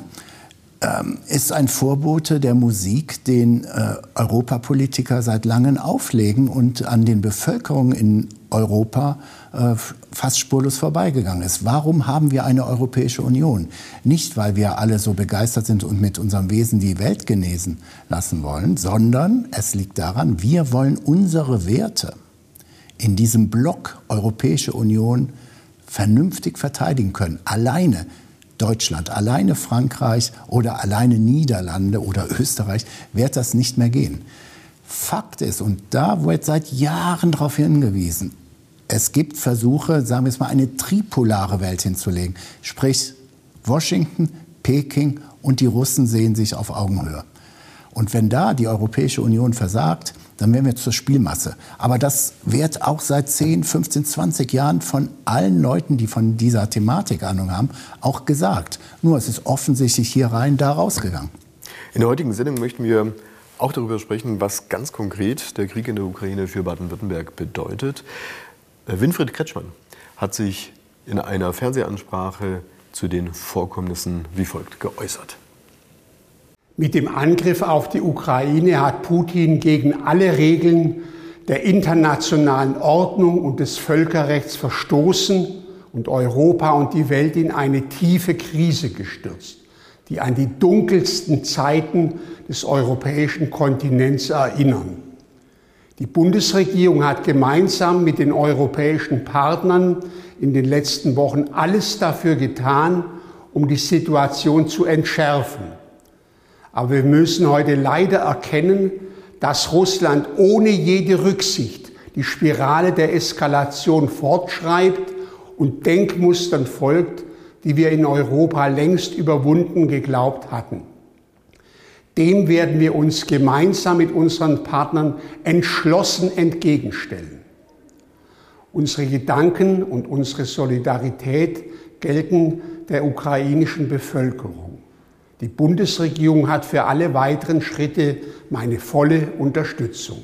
ähm, 0.83 1.19
ist 1.29 1.53
ein 1.53 1.69
Vorbote 1.69 2.41
der 2.41 2.55
Musik, 2.55 3.25
den 3.25 3.65
äh, 3.65 3.95
Europapolitiker 4.17 5.23
seit 5.23 5.45
langem 5.45 5.79
auflegen 5.79 6.49
und 6.49 6.87
an 6.87 7.05
den 7.05 7.21
Bevölkerungen 7.21 7.93
in 7.93 8.29
Europa 8.51 9.19
äh, 9.53 9.75
fast 10.11 10.41
spurlos 10.41 10.79
vorbeigegangen 10.79 11.43
ist. 11.43 11.65
Warum 11.65 12.09
haben 12.09 12.33
wir 12.33 12.45
eine 12.45 12.67
Europäische 12.67 13.23
Union? 13.23 13.69
Nicht, 14.03 14.37
weil 14.37 14.57
wir 14.57 14.79
alle 14.79 14.99
so 14.99 15.15
begeistert 15.15 15.67
sind 15.67 15.85
und 15.85 16.01
mit 16.01 16.19
unserem 16.19 16.51
Wesen 16.51 16.81
die 16.81 16.99
Welt 16.99 17.27
genesen 17.27 17.79
lassen 18.09 18.43
wollen, 18.43 18.77
sondern 18.77 19.47
es 19.53 19.75
liegt 19.75 19.99
daran, 19.99 20.43
wir 20.43 20.73
wollen 20.73 20.99
unsere 20.99 21.67
Werte 21.67 22.15
in 22.99 23.15
diesem 23.15 23.51
Block 23.51 24.03
Europäische 24.09 24.73
Union 24.73 25.31
vernünftig 25.87 26.59
verteidigen 26.59 27.13
können. 27.13 27.39
Alleine 27.45 28.07
Deutschland, 28.63 29.11
alleine 29.11 29.57
Frankreich 29.57 30.33
oder 30.47 30.81
alleine 30.83 31.19
Niederlande 31.19 32.03
oder 32.03 32.29
Österreich 32.41 32.87
wird 33.13 33.37
das 33.37 33.55
nicht 33.55 33.77
mehr 33.77 33.91
gehen. 33.91 34.23
Fakt 34.85 35.43
ist, 35.43 35.61
und 35.61 35.83
da 35.91 36.25
wird 36.25 36.45
seit 36.45 36.73
Jahren 36.73 37.33
darauf 37.33 37.57
hingewiesen, 37.57 38.33
es 38.89 39.13
gibt 39.13 39.39
Versuche, 39.39 40.05
sagen 40.05 40.27
wir 40.27 40.29
es 40.29 40.39
mal, 40.39 40.49
eine 40.49 40.77
tripolare 40.77 41.61
Welt 41.61 41.81
hinzulegen. 41.81 42.37
Sprich, 42.61 43.15
Washington, 43.65 44.29
Peking 44.63 45.21
und 45.41 45.61
die 45.61 45.67
Russen 45.67 46.07
sehen 46.07 46.35
sich 46.35 46.55
auf 46.55 46.69
Augenhöhe. 46.69 47.25
Und 47.93 48.13
wenn 48.13 48.29
da 48.29 48.53
die 48.53 48.69
Europäische 48.69 49.23
Union 49.23 49.55
versagt, 49.55 50.13
dann 50.43 50.53
werden 50.53 50.67
wir 50.67 50.75
zur 50.75 50.93
Spielmasse. 50.93 51.57
Aber 51.79 51.99
das 51.99 52.35
wird 52.43 52.83
auch 52.83 53.01
seit 53.01 53.29
10, 53.29 53.63
15, 53.65 54.05
20 54.05 54.53
Jahren 54.53 54.81
von 54.81 55.09
allen 55.25 55.63
Leuten, 55.63 55.97
die 55.97 56.09
von 56.09 56.37
dieser 56.37 56.69
Thematik 56.69 57.23
Ahnung 57.23 57.53
haben, 57.53 57.71
auch 58.01 58.25
gesagt. 58.25 58.81
Nur 59.03 59.17
es 59.17 59.29
ist 59.29 59.47
offensichtlich 59.47 60.13
hier 60.13 60.27
rein 60.27 60.57
da 60.57 60.73
rausgegangen. 60.73 61.31
In 61.95 62.01
der 62.01 62.09
heutigen 62.09 62.33
Sendung 62.33 62.59
möchten 62.59 62.83
wir 62.85 63.13
auch 63.59 63.73
darüber 63.73 64.01
sprechen, 64.01 64.41
was 64.41 64.69
ganz 64.69 64.93
konkret 64.93 65.57
der 65.59 65.69
Krieg 65.69 65.87
in 65.87 65.95
der 65.95 66.05
Ukraine 66.05 66.49
für 66.49 66.65
Baden-Württemberg 66.65 67.37
bedeutet. 67.37 68.03
Äh, 68.87 69.01
Winfried 69.01 69.33
Kretschmann 69.33 69.67
hat 70.17 70.35
sich 70.35 70.73
in 71.07 71.21
einer 71.21 71.53
Fernsehansprache 71.53 72.63
zu 72.91 73.07
den 73.07 73.33
Vorkommnissen 73.33 74.25
wie 74.35 74.45
folgt 74.45 74.81
geäußert. 74.81 75.37
Mit 76.83 76.97
dem 76.97 77.07
Angriff 77.07 77.63
auf 77.63 77.91
die 77.91 78.01
Ukraine 78.01 78.81
hat 78.81 79.03
Putin 79.03 79.61
gegen 79.61 80.03
alle 80.03 80.37
Regeln 80.37 81.03
der 81.47 81.63
internationalen 81.63 82.77
Ordnung 82.77 83.45
und 83.45 83.61
des 83.61 83.79
Völkerrechts 83.79 84.57
verstoßen 84.57 85.47
und 85.93 86.09
Europa 86.09 86.73
und 86.73 86.93
die 86.93 87.09
Welt 87.09 87.37
in 87.37 87.53
eine 87.53 87.89
tiefe 87.89 88.35
Krise 88.35 88.91
gestürzt, 88.91 89.59
die 90.09 90.19
an 90.19 90.35
die 90.35 90.49
dunkelsten 90.59 91.45
Zeiten 91.45 92.15
des 92.49 92.65
europäischen 92.65 93.49
Kontinents 93.49 94.31
erinnern. 94.31 94.97
Die 96.01 96.07
Bundesregierung 96.07 97.05
hat 97.05 97.23
gemeinsam 97.23 98.03
mit 98.03 98.19
den 98.19 98.33
europäischen 98.33 99.23
Partnern 99.23 99.99
in 100.41 100.53
den 100.53 100.65
letzten 100.65 101.15
Wochen 101.15 101.45
alles 101.53 102.01
dafür 102.01 102.35
getan, 102.35 103.05
um 103.55 103.69
die 103.69 103.77
Situation 103.77 104.67
zu 104.67 104.85
entschärfen. 104.85 105.81
Aber 106.73 106.91
wir 106.91 107.03
müssen 107.03 107.49
heute 107.49 107.75
leider 107.75 108.19
erkennen, 108.19 108.91
dass 109.41 109.73
Russland 109.73 110.27
ohne 110.39 110.71
jede 110.71 111.25
Rücksicht 111.25 111.93
die 112.15 112.25
Spirale 112.25 112.93
der 112.93 113.15
Eskalation 113.15 114.09
fortschreibt 114.09 115.13
und 115.57 115.85
Denkmustern 115.87 116.67
folgt, 116.67 117.25
die 117.65 117.77
wir 117.77 117.91
in 117.91 118.05
Europa 118.05 118.67
längst 118.67 119.15
überwunden 119.15 119.89
geglaubt 119.89 120.51
hatten. 120.51 120.83
Dem 122.17 122.49
werden 122.49 122.81
wir 122.81 122.95
uns 122.95 123.27
gemeinsam 123.27 123.99
mit 123.99 124.13
unseren 124.13 124.65
Partnern 124.65 125.15
entschlossen 125.45 126.37
entgegenstellen. 126.37 127.41
Unsere 128.73 129.07
Gedanken 129.07 129.83
und 129.83 130.07
unsere 130.07 130.45
Solidarität 130.45 131.63
gelten 132.01 132.61
der 132.89 133.05
ukrainischen 133.05 133.89
Bevölkerung. 133.89 134.72
Die 135.43 135.49
Bundesregierung 135.49 136.49
hat 136.49 136.65
für 136.65 136.85
alle 136.85 137.15
weiteren 137.15 137.63
Schritte 137.63 138.19
meine 138.49 138.79
volle 138.79 139.33
Unterstützung. 139.33 140.23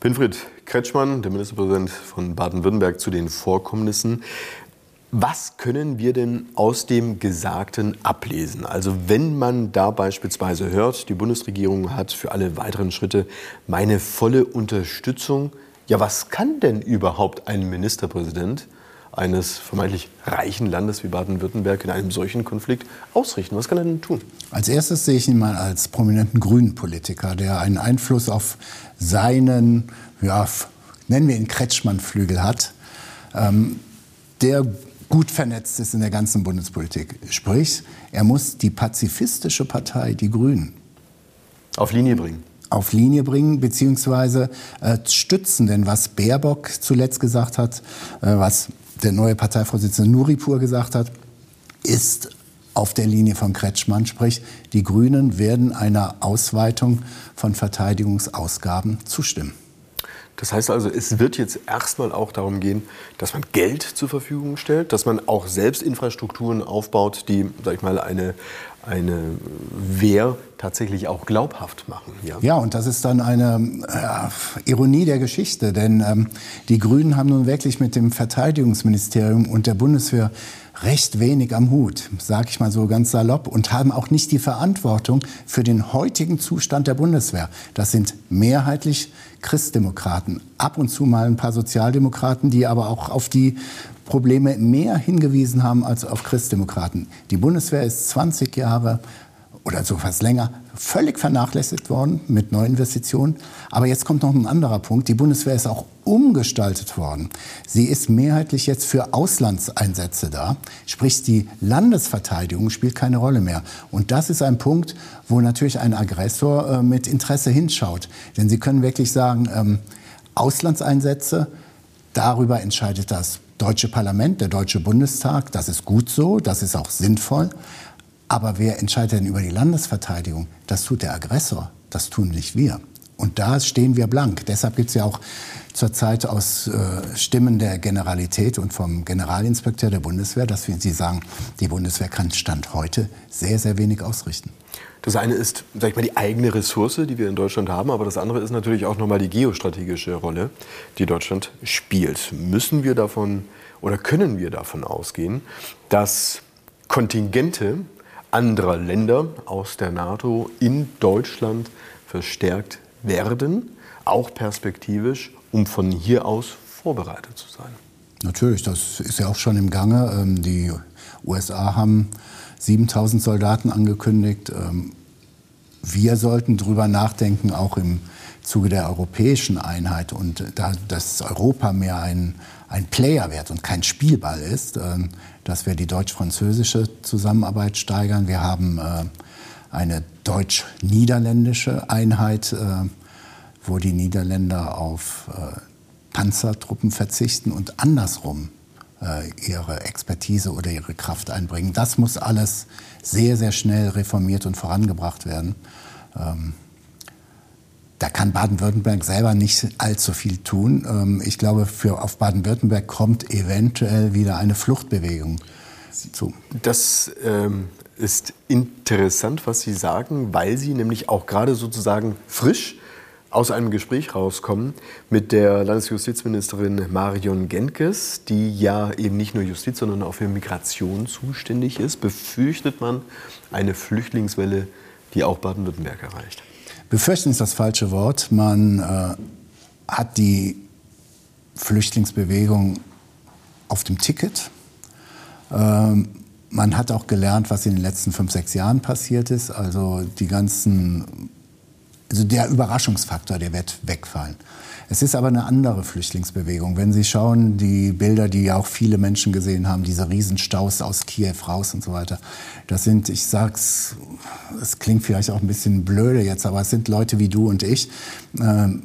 Winfried 0.00 0.36
Kretschmann, 0.64 1.22
der 1.22 1.32
Ministerpräsident 1.32 1.90
von 1.90 2.36
Baden-Württemberg, 2.36 3.00
zu 3.00 3.10
den 3.10 3.28
Vorkommnissen. 3.28 4.22
Was 5.10 5.56
können 5.56 5.98
wir 5.98 6.12
denn 6.12 6.50
aus 6.54 6.86
dem 6.86 7.18
Gesagten 7.18 7.96
ablesen? 8.04 8.64
Also 8.64 8.94
wenn 9.08 9.36
man 9.36 9.72
da 9.72 9.90
beispielsweise 9.90 10.70
hört, 10.70 11.08
die 11.08 11.14
Bundesregierung 11.14 11.96
hat 11.96 12.12
für 12.12 12.30
alle 12.30 12.56
weiteren 12.56 12.92
Schritte 12.92 13.26
meine 13.66 13.98
volle 13.98 14.44
Unterstützung. 14.44 15.50
Ja, 15.88 15.98
was 15.98 16.30
kann 16.30 16.60
denn 16.60 16.80
überhaupt 16.80 17.48
ein 17.48 17.68
Ministerpräsident 17.68 18.68
eines 19.12 19.58
vermeintlich 19.58 20.08
reichen 20.24 20.66
Landes 20.66 21.04
wie 21.04 21.08
Baden-Württemberg 21.08 21.84
in 21.84 21.90
einem 21.90 22.10
solchen 22.10 22.44
Konflikt 22.44 22.86
ausrichten? 23.12 23.56
Was 23.56 23.68
kann 23.68 23.78
er 23.78 23.84
denn 23.84 24.00
tun? 24.00 24.20
Als 24.50 24.68
erstes 24.68 25.04
sehe 25.04 25.16
ich 25.16 25.28
ihn 25.28 25.38
mal 25.38 25.56
als 25.56 25.88
prominenten 25.88 26.40
grünen 26.40 26.74
Politiker, 26.74 27.36
der 27.36 27.60
einen 27.60 27.78
Einfluss 27.78 28.28
auf 28.28 28.56
seinen, 28.98 29.84
ja, 30.22 30.48
nennen 31.08 31.28
wir 31.28 31.36
ihn 31.36 31.46
Kretschmann-Flügel 31.46 32.42
hat, 32.42 32.72
ähm, 33.34 33.80
der 34.40 34.66
gut 35.08 35.30
vernetzt 35.30 35.78
ist 35.78 35.92
in 35.92 36.00
der 36.00 36.10
ganzen 36.10 36.42
Bundespolitik. 36.42 37.18
Sprich, 37.28 37.82
er 38.12 38.24
muss 38.24 38.56
die 38.56 38.70
pazifistische 38.70 39.66
Partei, 39.66 40.14
die 40.14 40.30
Grünen, 40.30 40.74
auf 41.76 41.92
Linie 41.92 42.16
bringen 42.16 42.44
auf 42.72 42.92
Linie 42.92 43.22
bringen 43.22 43.60
bzw. 43.60 44.48
Äh, 44.80 44.98
stützen. 45.06 45.66
Denn 45.66 45.86
was 45.86 46.08
Baerbock 46.08 46.70
zuletzt 46.80 47.20
gesagt 47.20 47.58
hat, 47.58 47.82
äh, 48.22 48.38
was 48.38 48.68
der 49.02 49.12
neue 49.12 49.34
Parteivorsitzende 49.34 50.10
Nuripur 50.10 50.58
gesagt 50.58 50.94
hat, 50.94 51.10
ist 51.82 52.30
auf 52.74 52.94
der 52.94 53.06
Linie 53.06 53.34
von 53.34 53.52
Kretschmann, 53.52 54.06
sprich 54.06 54.42
die 54.72 54.82
Grünen 54.82 55.38
werden 55.38 55.72
einer 55.72 56.16
Ausweitung 56.20 57.02
von 57.34 57.54
Verteidigungsausgaben 57.54 59.04
zustimmen. 59.04 59.54
Das 60.36 60.52
heißt 60.52 60.70
also, 60.70 60.88
es 60.88 61.18
wird 61.18 61.36
jetzt 61.38 61.60
erstmal 61.68 62.10
auch 62.10 62.32
darum 62.32 62.58
gehen, 62.58 62.82
dass 63.18 63.32
man 63.32 63.42
Geld 63.52 63.82
zur 63.82 64.08
Verfügung 64.08 64.56
stellt, 64.56 64.92
dass 64.92 65.04
man 65.04 65.28
auch 65.28 65.46
selbst 65.46 65.82
Infrastrukturen 65.82 66.62
aufbaut, 66.62 67.26
die, 67.28 67.48
sag 67.64 67.74
ich 67.74 67.82
mal, 67.82 68.00
eine, 68.00 68.34
eine 68.84 69.36
Wehr 69.70 70.36
tatsächlich 70.58 71.08
auch 71.08 71.26
glaubhaft 71.26 71.88
machen. 71.88 72.12
Ja, 72.24 72.38
ja 72.40 72.54
und 72.56 72.74
das 72.74 72.86
ist 72.86 73.04
dann 73.04 73.20
eine 73.20 73.60
äh, 73.88 74.70
Ironie 74.70 75.04
der 75.04 75.18
Geschichte, 75.18 75.72
denn 75.72 76.04
ähm, 76.06 76.28
die 76.68 76.78
Grünen 76.78 77.16
haben 77.16 77.28
nun 77.28 77.46
wirklich 77.46 77.80
mit 77.80 77.96
dem 77.96 78.12
Verteidigungsministerium 78.12 79.48
und 79.48 79.66
der 79.66 79.74
Bundeswehr 79.74 80.30
recht 80.82 81.20
wenig 81.20 81.54
am 81.54 81.70
Hut, 81.70 82.10
sage 82.18 82.48
ich 82.50 82.60
mal 82.60 82.72
so 82.72 82.86
ganz 82.86 83.10
salopp, 83.10 83.46
und 83.46 83.72
haben 83.72 83.92
auch 83.92 84.10
nicht 84.10 84.32
die 84.32 84.38
Verantwortung 84.38 85.20
für 85.46 85.62
den 85.62 85.92
heutigen 85.92 86.38
Zustand 86.38 86.86
der 86.86 86.94
Bundeswehr. 86.94 87.48
Das 87.74 87.92
sind 87.92 88.14
mehrheitlich 88.30 89.12
Christdemokraten, 89.42 90.40
ab 90.58 90.78
und 90.78 90.88
zu 90.88 91.04
mal 91.04 91.26
ein 91.26 91.36
paar 91.36 91.52
Sozialdemokraten, 91.52 92.50
die 92.50 92.66
aber 92.66 92.88
auch 92.88 93.10
auf 93.10 93.28
die 93.28 93.56
Probleme 94.12 94.58
mehr 94.58 94.98
hingewiesen 94.98 95.62
haben 95.62 95.86
als 95.86 96.04
auf 96.04 96.22
Christdemokraten. 96.22 97.06
Die 97.30 97.38
Bundeswehr 97.38 97.82
ist 97.82 98.10
20 98.10 98.54
Jahre 98.54 99.00
oder 99.64 99.84
so 99.84 99.96
fast 99.96 100.22
länger 100.22 100.50
völlig 100.74 101.18
vernachlässigt 101.18 101.88
worden 101.88 102.20
mit 102.28 102.52
Neuinvestitionen. 102.52 103.36
Aber 103.70 103.86
jetzt 103.86 104.04
kommt 104.04 104.22
noch 104.22 104.34
ein 104.34 104.46
anderer 104.46 104.80
Punkt. 104.80 105.08
Die 105.08 105.14
Bundeswehr 105.14 105.54
ist 105.54 105.66
auch 105.66 105.86
umgestaltet 106.04 106.98
worden. 106.98 107.30
Sie 107.66 107.86
ist 107.86 108.10
mehrheitlich 108.10 108.66
jetzt 108.66 108.84
für 108.84 109.14
Auslandseinsätze 109.14 110.28
da. 110.28 110.56
Sprich, 110.84 111.22
die 111.22 111.48
Landesverteidigung 111.62 112.68
spielt 112.68 112.94
keine 112.94 113.16
Rolle 113.16 113.40
mehr. 113.40 113.62
Und 113.90 114.10
das 114.10 114.28
ist 114.28 114.42
ein 114.42 114.58
Punkt, 114.58 114.94
wo 115.26 115.40
natürlich 115.40 115.78
ein 115.78 115.94
Aggressor 115.94 116.68
äh, 116.68 116.82
mit 116.82 117.06
Interesse 117.06 117.48
hinschaut. 117.48 118.10
Denn 118.36 118.50
Sie 118.50 118.58
können 118.58 118.82
wirklich 118.82 119.10
sagen, 119.10 119.48
ähm, 119.54 119.78
Auslandseinsätze, 120.34 121.46
darüber 122.12 122.60
entscheidet 122.60 123.10
das 123.10 123.40
deutsche 123.62 123.86
Parlament, 123.86 124.40
der 124.40 124.48
deutsche 124.48 124.80
Bundestag. 124.80 125.52
Das 125.52 125.68
ist 125.68 125.84
gut 125.84 126.08
so, 126.08 126.40
das 126.40 126.64
ist 126.64 126.74
auch 126.74 126.90
sinnvoll. 126.90 127.48
Aber 128.26 128.58
wer 128.58 128.80
entscheidet 128.80 129.12
denn 129.12 129.26
über 129.26 129.40
die 129.40 129.50
Landesverteidigung? 129.50 130.48
Das 130.66 130.82
tut 130.82 131.02
der 131.02 131.14
Aggressor, 131.14 131.70
das 131.88 132.10
tun 132.10 132.30
nicht 132.30 132.56
wir. 132.56 132.80
Und 133.16 133.38
da 133.38 133.60
stehen 133.60 133.94
wir 133.94 134.08
blank. 134.08 134.46
Deshalb 134.46 134.74
gibt 134.74 134.88
es 134.88 134.94
ja 134.96 135.04
auch 135.04 135.20
zurzeit 135.74 136.26
aus 136.26 136.66
äh, 136.66 137.02
Stimmen 137.14 137.60
der 137.60 137.78
Generalität 137.78 138.58
und 138.58 138.72
vom 138.72 139.04
Generalinspekteur 139.04 139.90
der 139.90 140.00
Bundeswehr, 140.00 140.46
dass 140.46 140.66
wir, 140.66 140.74
sie 140.80 140.90
sagen, 140.90 141.20
die 141.60 141.68
Bundeswehr 141.68 142.08
kann 142.08 142.32
Stand 142.32 142.74
heute 142.74 143.08
sehr, 143.30 143.60
sehr 143.60 143.78
wenig 143.78 144.02
ausrichten. 144.02 144.50
Das 145.02 145.16
eine 145.16 145.34
ist, 145.34 145.64
sag 145.74 145.90
ich 145.90 145.96
mal, 145.96 146.02
die 146.02 146.16
eigene 146.16 146.54
Ressource, 146.54 147.00
die 147.08 147.18
wir 147.18 147.28
in 147.28 147.34
Deutschland 147.34 147.68
haben, 147.68 147.90
aber 147.90 148.04
das 148.04 148.16
andere 148.16 148.38
ist 148.38 148.50
natürlich 148.50 148.86
auch 148.86 148.96
nochmal 148.96 149.18
die 149.18 149.28
geostrategische 149.28 150.14
Rolle, 150.14 150.50
die 150.98 151.06
Deutschland 151.06 151.50
spielt. 151.64 152.32
Müssen 152.32 152.84
wir 152.84 152.94
davon 152.94 153.44
oder 153.80 153.98
können 153.98 154.38
wir 154.38 154.50
davon 154.50 154.84
ausgehen, 154.84 155.42
dass 155.88 156.42
Kontingente 156.86 157.78
anderer 158.30 158.76
Länder 158.76 159.26
aus 159.44 159.76
der 159.76 159.90
NATO 159.90 160.50
in 160.60 160.88
Deutschland 161.00 161.68
verstärkt 162.06 162.78
werden, 163.02 163.76
auch 164.04 164.32
perspektivisch, 164.32 165.32
um 165.50 165.66
von 165.66 165.90
hier 165.90 166.24
aus 166.24 166.54
vorbereitet 166.64 167.36
zu 167.36 167.48
sein. 167.48 167.72
Natürlich, 168.22 168.62
das 168.62 169.00
ist 169.00 169.18
ja 169.18 169.26
auch 169.26 169.36
schon 169.36 169.56
im 169.56 169.70
Gange. 169.70 170.12
Ähm, 170.14 170.42
die 170.42 170.72
USA 171.24 171.74
haben 171.74 172.08
7000 172.62 173.20
Soldaten 173.20 173.70
angekündigt. 173.70 174.50
Ähm, 174.50 174.92
wir 175.82 176.16
sollten 176.16 176.56
darüber 176.56 176.86
nachdenken, 176.86 177.50
auch 177.50 177.76
im 177.76 178.00
Zuge 178.42 178.68
der 178.68 178.88
europäischen 178.88 179.58
Einheit 179.58 180.12
und 180.12 180.44
da, 180.54 180.72
dass 180.88 181.22
Europa 181.22 181.72
mehr 181.72 182.00
ein, 182.00 182.36
ein 182.68 182.86
Player 182.86 183.30
wird 183.30 183.50
und 183.50 183.62
kein 183.62 183.82
Spielball 183.82 184.40
ist, 184.40 184.76
ähm, 184.76 185.08
dass 185.44 185.66
wir 185.66 185.74
die 185.74 185.86
deutsch-französische 185.86 186.88
Zusammenarbeit 187.02 187.76
steigern. 187.76 188.28
Wir 188.28 188.40
haben 188.40 188.78
äh, 188.78 189.04
eine 189.70 190.04
deutsch-niederländische 190.22 191.90
Einheit, 191.90 192.52
äh, 192.52 192.88
wo 193.64 193.78
die 193.78 193.92
Niederländer 193.92 194.78
auf 194.78 195.28
äh, 195.36 195.58
Panzertruppen 196.12 196.92
verzichten 196.92 197.50
und 197.50 197.80
andersrum 197.80 198.50
ihre 199.44 199.80
Expertise 199.80 200.52
oder 200.52 200.70
ihre 200.70 200.94
Kraft 200.94 201.30
einbringen. 201.30 201.72
Das 201.72 201.98
muss 201.98 202.16
alles 202.16 202.66
sehr, 203.02 203.36
sehr 203.36 203.50
schnell 203.50 203.88
reformiert 203.88 204.46
und 204.46 204.56
vorangebracht 204.56 205.26
werden. 205.26 205.56
Ähm, 206.16 206.54
da 207.98 208.08
kann 208.08 208.32
Baden-Württemberg 208.32 209.04
selber 209.04 209.34
nicht 209.34 209.68
allzu 209.78 210.12
viel 210.12 210.38
tun. 210.38 210.84
Ähm, 210.88 211.22
ich 211.24 211.38
glaube, 211.38 211.66
für, 211.66 212.02
auf 212.02 212.18
Baden-Württemberg 212.18 212.86
kommt 212.86 213.30
eventuell 213.30 214.12
wieder 214.12 214.38
eine 214.38 214.54
Fluchtbewegung 214.54 215.40
zu. 216.12 216.34
Das 216.62 217.12
ähm, 217.24 217.68
ist 217.96 218.34
interessant, 218.48 219.46
was 219.46 219.60
Sie 219.60 219.74
sagen, 219.74 220.34
weil 220.34 220.58
Sie 220.58 220.74
nämlich 220.74 221.08
auch 221.08 221.26
gerade 221.26 221.54
sozusagen 221.54 222.16
frisch 222.26 222.76
aus 223.32 223.50
einem 223.50 223.70
Gespräch 223.70 224.14
rauskommen 224.14 224.74
mit 225.10 225.32
der 225.32 225.64
Landesjustizministerin 225.64 226.86
Marion 226.90 227.48
Genkes, 227.48 228.24
die 228.28 228.56
ja 228.56 228.92
eben 228.92 229.16
nicht 229.16 229.34
nur 229.34 229.42
Justiz, 229.42 229.78
sondern 229.78 230.02
auch 230.02 230.12
für 230.14 230.28
Migration 230.28 231.06
zuständig 231.06 231.80
ist. 231.80 232.00
Befürchtet 232.00 232.80
man 232.80 233.02
eine 233.50 233.74
Flüchtlingswelle, 233.74 234.68
die 235.14 235.24
auch 235.24 235.38
Baden-Württemberg 235.38 236.02
erreicht? 236.02 236.42
Befürchten 236.90 237.30
ist 237.30 237.40
das 237.40 237.54
falsche 237.54 237.90
Wort. 237.90 238.30
Man 238.30 238.78
äh, 238.80 239.14
hat 239.88 240.18
die 240.18 240.56
Flüchtlingsbewegung 241.54 242.80
auf 243.68 243.82
dem 243.84 243.98
Ticket. 243.98 244.50
Ähm, 245.50 246.08
man 246.50 246.76
hat 246.76 246.92
auch 246.92 247.06
gelernt, 247.06 247.48
was 247.48 247.64
in 247.64 247.76
den 247.76 247.82
letzten 247.82 248.12
fünf, 248.12 248.30
sechs 248.30 248.52
Jahren 248.52 248.80
passiert 248.80 249.30
ist. 249.30 249.50
Also 249.50 250.02
die 250.18 250.26
ganzen, 250.26 251.30
also 252.12 252.24
der 252.24 252.48
Überraschungsfaktor, 252.48 253.38
der 253.38 253.52
wird 253.54 253.78
wegfallen. 253.82 254.36
Es 254.90 255.00
ist 255.00 255.14
aber 255.14 255.28
eine 255.28 255.44
andere 255.44 255.82
Flüchtlingsbewegung. 255.82 256.76
Wenn 256.76 256.92
Sie 256.92 257.04
schauen, 257.04 257.56
die 257.56 257.92
Bilder, 257.92 258.28
die 258.28 258.42
ja 258.44 258.56
auch 258.56 258.66
viele 258.66 258.98
Menschen 258.98 259.32
gesehen 259.32 259.66
haben, 259.66 259.82
diese 259.82 260.10
Riesenstaus 260.10 260.82
aus 260.82 261.06
Kiew 261.06 261.32
raus 261.48 261.72
und 261.72 261.82
so 261.82 261.94
weiter, 261.94 262.18
das 262.66 262.84
sind, 262.84 263.08
ich 263.08 263.24
sag's, 263.24 263.96
es 264.60 264.78
klingt 264.78 265.02
vielleicht 265.02 265.30
auch 265.30 265.40
ein 265.40 265.46
bisschen 265.46 265.86
blöde 265.86 266.20
jetzt, 266.20 266.44
aber 266.44 266.60
es 266.60 266.68
sind 266.68 266.88
Leute 266.88 267.18
wie 267.18 267.30
du 267.30 267.48
und 267.48 267.62
ich. 267.62 267.88
Ähm, 268.38 268.82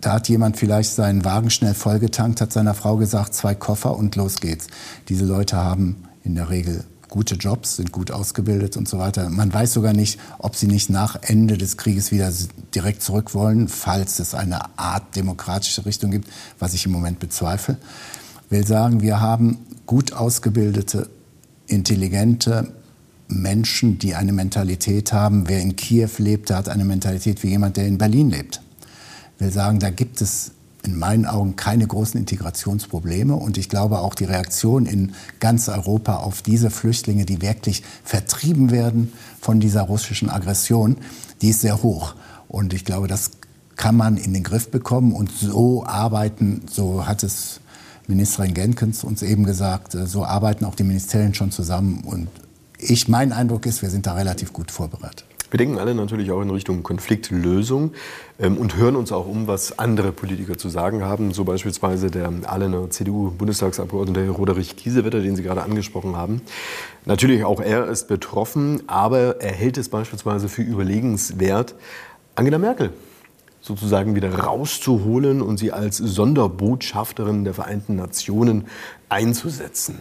da 0.00 0.14
hat 0.14 0.28
jemand 0.30 0.56
vielleicht 0.56 0.94
seinen 0.94 1.26
Wagen 1.26 1.50
schnell 1.50 1.74
vollgetankt, 1.74 2.40
hat 2.40 2.54
seiner 2.54 2.72
Frau 2.72 2.96
gesagt, 2.96 3.34
zwei 3.34 3.54
Koffer 3.54 3.96
und 3.98 4.16
los 4.16 4.36
geht's. 4.36 4.68
Diese 5.10 5.26
Leute 5.26 5.56
haben 5.56 6.04
in 6.24 6.34
der 6.34 6.48
Regel 6.48 6.84
gute 7.08 7.36
Jobs, 7.36 7.76
sind 7.76 7.92
gut 7.92 8.10
ausgebildet 8.10 8.76
und 8.76 8.88
so 8.88 8.98
weiter. 8.98 9.28
Man 9.30 9.52
weiß 9.52 9.72
sogar 9.72 9.92
nicht, 9.92 10.18
ob 10.38 10.56
sie 10.56 10.66
nicht 10.66 10.90
nach 10.90 11.16
Ende 11.22 11.56
des 11.58 11.76
Krieges 11.76 12.10
wieder 12.10 12.32
direkt 12.74 13.02
zurück 13.02 13.34
wollen, 13.34 13.68
falls 13.68 14.18
es 14.18 14.34
eine 14.34 14.78
Art 14.78 15.16
demokratische 15.16 15.86
Richtung 15.86 16.10
gibt, 16.10 16.28
was 16.58 16.74
ich 16.74 16.86
im 16.86 16.92
Moment 16.92 17.18
bezweifle. 17.18 17.78
Ich 18.46 18.50
will 18.50 18.66
sagen, 18.66 19.00
wir 19.00 19.20
haben 19.20 19.58
gut 19.86 20.12
ausgebildete, 20.12 21.08
intelligente 21.66 22.72
Menschen, 23.28 23.98
die 23.98 24.14
eine 24.14 24.32
Mentalität 24.32 25.12
haben. 25.12 25.48
Wer 25.48 25.60
in 25.60 25.76
Kiew 25.76 26.10
lebt, 26.18 26.50
der 26.50 26.58
hat 26.58 26.68
eine 26.68 26.84
Mentalität 26.84 27.42
wie 27.42 27.48
jemand, 27.48 27.76
der 27.76 27.86
in 27.86 27.98
Berlin 27.98 28.30
lebt. 28.30 28.60
Ich 29.34 29.40
will 29.40 29.52
sagen, 29.52 29.80
da 29.80 29.90
gibt 29.90 30.20
es 30.20 30.52
in 30.86 30.98
meinen 30.98 31.26
Augen 31.26 31.56
keine 31.56 31.86
großen 31.86 32.18
Integrationsprobleme. 32.18 33.34
Und 33.34 33.58
ich 33.58 33.68
glaube 33.68 33.98
auch 33.98 34.14
die 34.14 34.24
Reaktion 34.24 34.86
in 34.86 35.14
ganz 35.40 35.68
Europa 35.68 36.16
auf 36.16 36.42
diese 36.42 36.70
Flüchtlinge, 36.70 37.24
die 37.24 37.42
wirklich 37.42 37.82
vertrieben 38.04 38.70
werden 38.70 39.12
von 39.40 39.60
dieser 39.60 39.82
russischen 39.82 40.30
Aggression, 40.30 40.96
die 41.42 41.50
ist 41.50 41.60
sehr 41.60 41.82
hoch. 41.82 42.14
Und 42.48 42.72
ich 42.72 42.84
glaube, 42.84 43.08
das 43.08 43.32
kann 43.76 43.96
man 43.96 44.16
in 44.16 44.32
den 44.32 44.42
Griff 44.42 44.70
bekommen 44.70 45.12
und 45.12 45.30
so 45.30 45.84
arbeiten, 45.84 46.62
so 46.70 47.06
hat 47.06 47.22
es 47.22 47.60
Ministerin 48.06 48.54
Genkens 48.54 49.04
uns 49.04 49.22
eben 49.22 49.44
gesagt, 49.44 49.94
äh, 49.94 50.06
so 50.06 50.24
arbeiten 50.24 50.64
auch 50.64 50.74
die 50.74 50.84
Ministerien 50.84 51.34
schon 51.34 51.50
zusammen. 51.50 52.02
Und 52.04 52.28
ich, 52.78 53.08
mein 53.08 53.32
Eindruck 53.32 53.66
ist, 53.66 53.82
wir 53.82 53.90
sind 53.90 54.06
da 54.06 54.14
relativ 54.14 54.52
gut 54.52 54.70
vorbereitet. 54.70 55.24
Wir 55.50 55.58
denken 55.58 55.78
alle 55.78 55.94
natürlich 55.94 56.30
auch 56.32 56.42
in 56.42 56.50
Richtung 56.50 56.82
Konfliktlösung 56.82 57.92
ähm, 58.38 58.58
und 58.58 58.76
hören 58.76 58.96
uns 58.96 59.12
auch 59.12 59.26
um, 59.26 59.46
was 59.46 59.78
andere 59.78 60.12
Politiker 60.12 60.58
zu 60.58 60.68
sagen 60.68 61.04
haben. 61.04 61.32
So 61.32 61.44
beispielsweise 61.44 62.10
der 62.10 62.32
Ahlener 62.44 62.90
CDU-Bundestagsabgeordnete 62.90 64.28
Roderich 64.28 64.76
Kiesewetter, 64.76 65.20
den 65.20 65.36
Sie 65.36 65.42
gerade 65.42 65.62
angesprochen 65.62 66.16
haben. 66.16 66.42
Natürlich 67.04 67.44
auch 67.44 67.60
er 67.60 67.86
ist 67.86 68.08
betroffen, 68.08 68.82
aber 68.88 69.40
er 69.40 69.52
hält 69.52 69.78
es 69.78 69.88
beispielsweise 69.88 70.48
für 70.48 70.62
überlegenswert, 70.62 71.74
Angela 72.34 72.58
Merkel 72.58 72.92
sozusagen 73.66 74.14
wieder 74.14 74.32
rauszuholen 74.32 75.42
und 75.42 75.58
sie 75.58 75.72
als 75.72 75.96
Sonderbotschafterin 75.96 77.44
der 77.44 77.52
Vereinten 77.52 77.96
Nationen 77.96 78.68
einzusetzen. 79.08 80.00